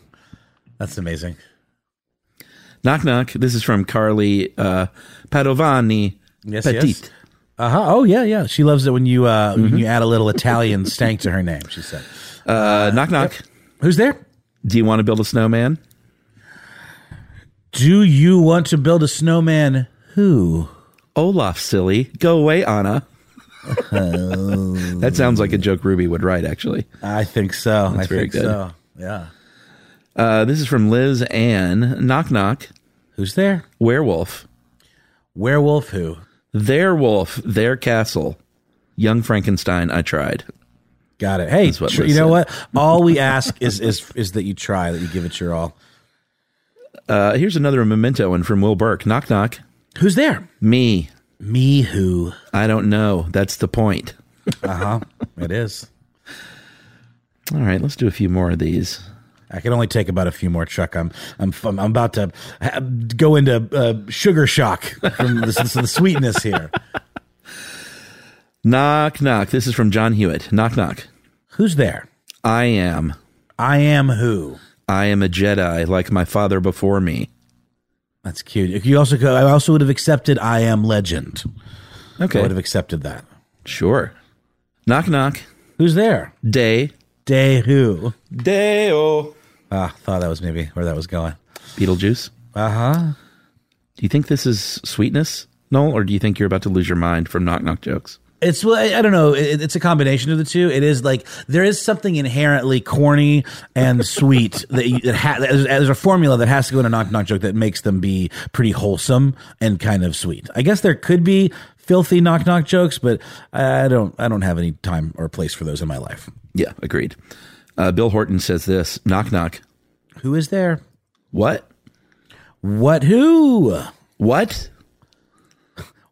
[0.78, 1.36] That's amazing.
[2.82, 3.32] knock knock.
[3.32, 4.86] This is from Carly uh,
[5.28, 6.16] Padovani.
[6.44, 6.86] Yes, Petit.
[6.88, 7.10] yes.
[7.58, 7.94] Uh huh.
[7.94, 8.46] Oh yeah, yeah.
[8.46, 11.42] She loves it when you uh when you add a little Italian stank to her
[11.42, 11.60] name.
[11.68, 12.02] She said.
[12.46, 13.38] Uh, knock knock.
[13.82, 14.16] Who's there?
[14.64, 15.78] Do you want to build a snowman?
[17.72, 19.86] Do you want to build a snowman?
[20.14, 20.68] Who?
[21.16, 22.04] Olaf, silly.
[22.18, 23.06] Go away, Anna.
[23.90, 26.86] that sounds like a joke Ruby would write, actually.
[27.02, 27.86] I think so.
[27.86, 28.42] I That's very think good.
[28.42, 28.70] so.
[28.98, 29.26] Yeah.
[30.14, 32.06] Uh, this is from Liz Ann.
[32.06, 32.68] Knock knock.
[33.12, 33.64] Who's there?
[33.78, 34.46] Werewolf.
[35.34, 36.18] Werewolf who?
[36.52, 37.36] Their wolf.
[37.44, 38.38] Their castle.
[38.96, 39.90] Young Frankenstein.
[39.90, 40.44] I tried.
[41.18, 41.48] Got it.
[41.48, 42.50] Hey, tr- you know what?
[42.76, 45.76] All we ask is is is that you try, that you give it your all.
[47.08, 49.06] Uh, here's another memento one from Will Burke.
[49.06, 49.60] Knock knock.
[49.98, 50.48] Who's there?
[50.60, 51.10] Me.
[51.38, 52.32] Me who?
[52.52, 53.26] I don't know.
[53.30, 54.14] That's the point.
[54.62, 55.00] Uh huh.
[55.38, 55.88] it is.
[57.52, 59.00] All right, let's do a few more of these.
[59.50, 60.96] I can only take about a few more, Chuck.
[60.96, 62.32] I'm I'm I'm about to
[62.62, 64.84] ha- go into uh, sugar shock
[65.16, 66.70] from the, the sweetness here.
[68.64, 69.50] Knock knock.
[69.50, 70.52] This is from John Hewitt.
[70.52, 71.08] Knock knock.
[71.48, 72.08] Who's there?
[72.44, 73.14] I am.
[73.58, 74.58] I am who?
[74.88, 77.30] I am a Jedi like my father before me.
[78.24, 78.84] That's cute.
[78.84, 81.42] You also could, I also would have accepted I am legend.
[82.20, 82.38] Okay.
[82.38, 83.24] I would have accepted that.
[83.64, 84.12] Sure.
[84.86, 85.40] Knock knock.
[85.78, 86.34] Who's there?
[86.48, 86.90] Day.
[87.24, 88.14] Day who?
[88.34, 89.34] Deo.
[89.70, 91.34] Ah, thought that was maybe where that was going.
[91.76, 92.30] Beetlejuice.
[92.54, 93.12] Uh huh.
[93.96, 96.88] Do you think this is sweetness, Noel, or do you think you're about to lose
[96.88, 98.18] your mind from knock knock jokes?
[98.42, 99.34] It's well, I I don't know.
[99.34, 100.70] It, it's a combination of the two.
[100.70, 105.64] It is like there is something inherently corny and sweet that, you, that ha- there's,
[105.64, 108.00] there's a formula that has to go in a knock knock joke that makes them
[108.00, 110.48] be pretty wholesome and kind of sweet.
[110.56, 113.20] I guess there could be filthy knock knock jokes, but
[113.52, 116.28] I don't I don't have any time or place for those in my life.
[116.54, 117.16] Yeah, agreed.
[117.78, 119.62] Uh, Bill Horton says this knock knock.
[120.20, 120.80] Who is there?
[121.30, 121.68] What?
[122.60, 123.80] What who?
[124.18, 124.68] What?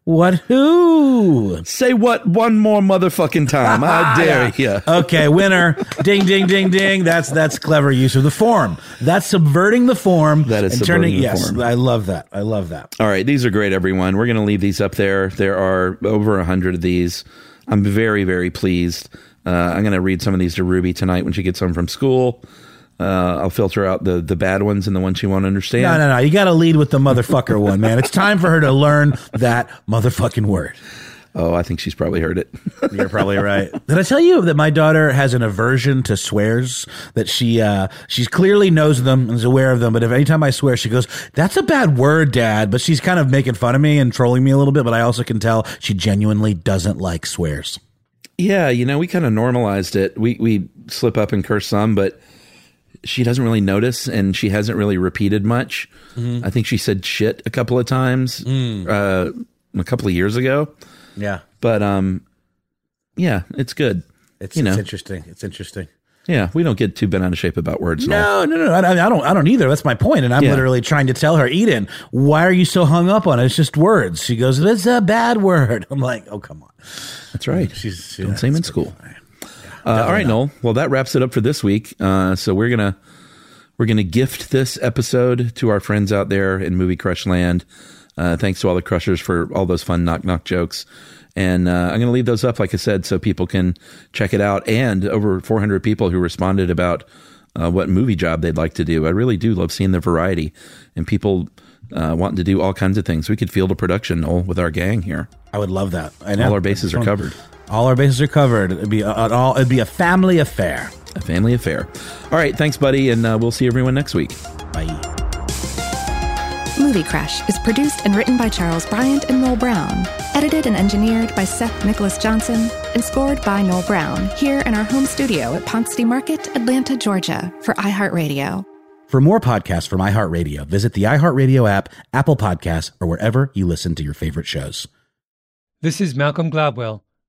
[0.03, 1.63] What who?
[1.63, 3.83] Say what one more motherfucking time.
[3.83, 4.81] I dare you.
[4.87, 5.77] Okay, winner.
[6.01, 7.03] ding ding ding ding.
[7.03, 8.77] That's that's clever use of the form.
[8.99, 10.45] That's subverting the form.
[10.45, 11.61] That is and subverting the yes, form.
[11.61, 12.27] I love that.
[12.31, 12.95] I love that.
[12.99, 14.17] All right, these are great, everyone.
[14.17, 15.29] We're going to leave these up there.
[15.29, 17.23] There are over a hundred of these.
[17.67, 19.07] I'm very, very pleased.
[19.45, 21.73] Uh, I'm going to read some of these to Ruby tonight when she gets home
[21.75, 22.43] from school.
[23.01, 25.83] Uh, I'll filter out the the bad ones and the ones she won't understand.
[25.83, 26.17] No, no, no.
[26.19, 27.97] You got to lead with the motherfucker one, man.
[27.99, 30.75] It's time for her to learn that motherfucking word.
[31.33, 32.53] Oh, I think she's probably heard it.
[32.91, 33.71] You're probably right.
[33.87, 36.85] Did I tell you that my daughter has an aversion to swears?
[37.13, 40.43] That she uh she clearly knows them and is aware of them, but if anytime
[40.43, 43.75] I swear, she goes, "That's a bad word, Dad." But she's kind of making fun
[43.75, 44.83] of me and trolling me a little bit.
[44.83, 47.79] But I also can tell she genuinely doesn't like swears.
[48.37, 50.17] yeah, you know, we kind of normalized it.
[50.19, 52.19] We we slip up and curse some, but
[53.03, 55.89] she doesn't really notice, and she hasn't really repeated much.
[56.15, 56.45] Mm-hmm.
[56.45, 58.87] I think she said shit a couple of times Mm.
[58.87, 59.31] uh,
[59.79, 60.67] a couple of years ago.
[61.17, 62.25] Yeah, But um,
[63.15, 64.03] yeah, it's good.
[64.39, 64.71] it's, You know.
[64.71, 65.23] it's interesting.
[65.27, 65.87] It's interesting.
[66.27, 68.07] Yeah, we don't get too bent out of shape about words.
[68.07, 68.71] No, no, no.
[68.71, 69.23] I, I don't.
[69.23, 69.67] I don't either.
[69.67, 70.23] That's my point.
[70.23, 70.51] And I'm Yeah.
[70.51, 73.45] literally trying to tell her, Eden, why are you so hung up on it?
[73.45, 74.23] It's just words.
[74.23, 76.69] She goes, "It's a bad word." I'm like, "Oh, come on."
[77.33, 77.75] that's right.
[77.75, 78.93] She's she, Don't say them in school.
[79.85, 80.51] Uh, all right, Noel.
[80.61, 81.93] Well, that wraps it up for this week.
[81.99, 82.97] Uh, so we're gonna
[83.77, 87.65] we're gonna gift this episode to our friends out there in Movie Crush Land.
[88.17, 90.85] Uh, thanks to all the crushers for all those fun knock knock jokes.
[91.35, 93.75] And uh, I'm going to leave those up, like I said, so people can
[94.11, 94.67] check it out.
[94.67, 97.05] And over 400 people who responded about
[97.55, 99.05] uh, what movie job they'd like to do.
[99.05, 100.53] I really do love seeing the variety
[100.95, 101.47] and people
[101.93, 103.29] uh, wanting to do all kinds of things.
[103.29, 105.29] We could field a production, Noel, with our gang here.
[105.53, 106.13] I would love that.
[106.25, 106.47] I know.
[106.47, 107.33] All our bases are covered.
[107.71, 108.73] All our bases are covered.
[108.73, 109.55] It'd be a, an all.
[109.55, 110.91] It'd be a family affair.
[111.15, 111.87] A family affair.
[112.25, 114.29] All right, thanks, buddy, and uh, we'll see everyone next week.
[114.73, 114.87] Bye.
[116.77, 120.05] Movie Crush is produced and written by Charles Bryant and Noel Brown,
[120.35, 124.83] edited and engineered by Seth Nicholas Johnson, and scored by Noel Brown here in our
[124.83, 128.65] home studio at Ponce Market, Atlanta, Georgia, for iHeartRadio.
[129.07, 133.95] For more podcasts from iHeartRadio, visit the iHeartRadio app, Apple Podcasts, or wherever you listen
[133.95, 134.89] to your favorite shows.
[135.79, 137.03] This is Malcolm Gladwell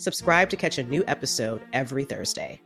[0.00, 2.62] Subscribe to catch a new episode every Thursday.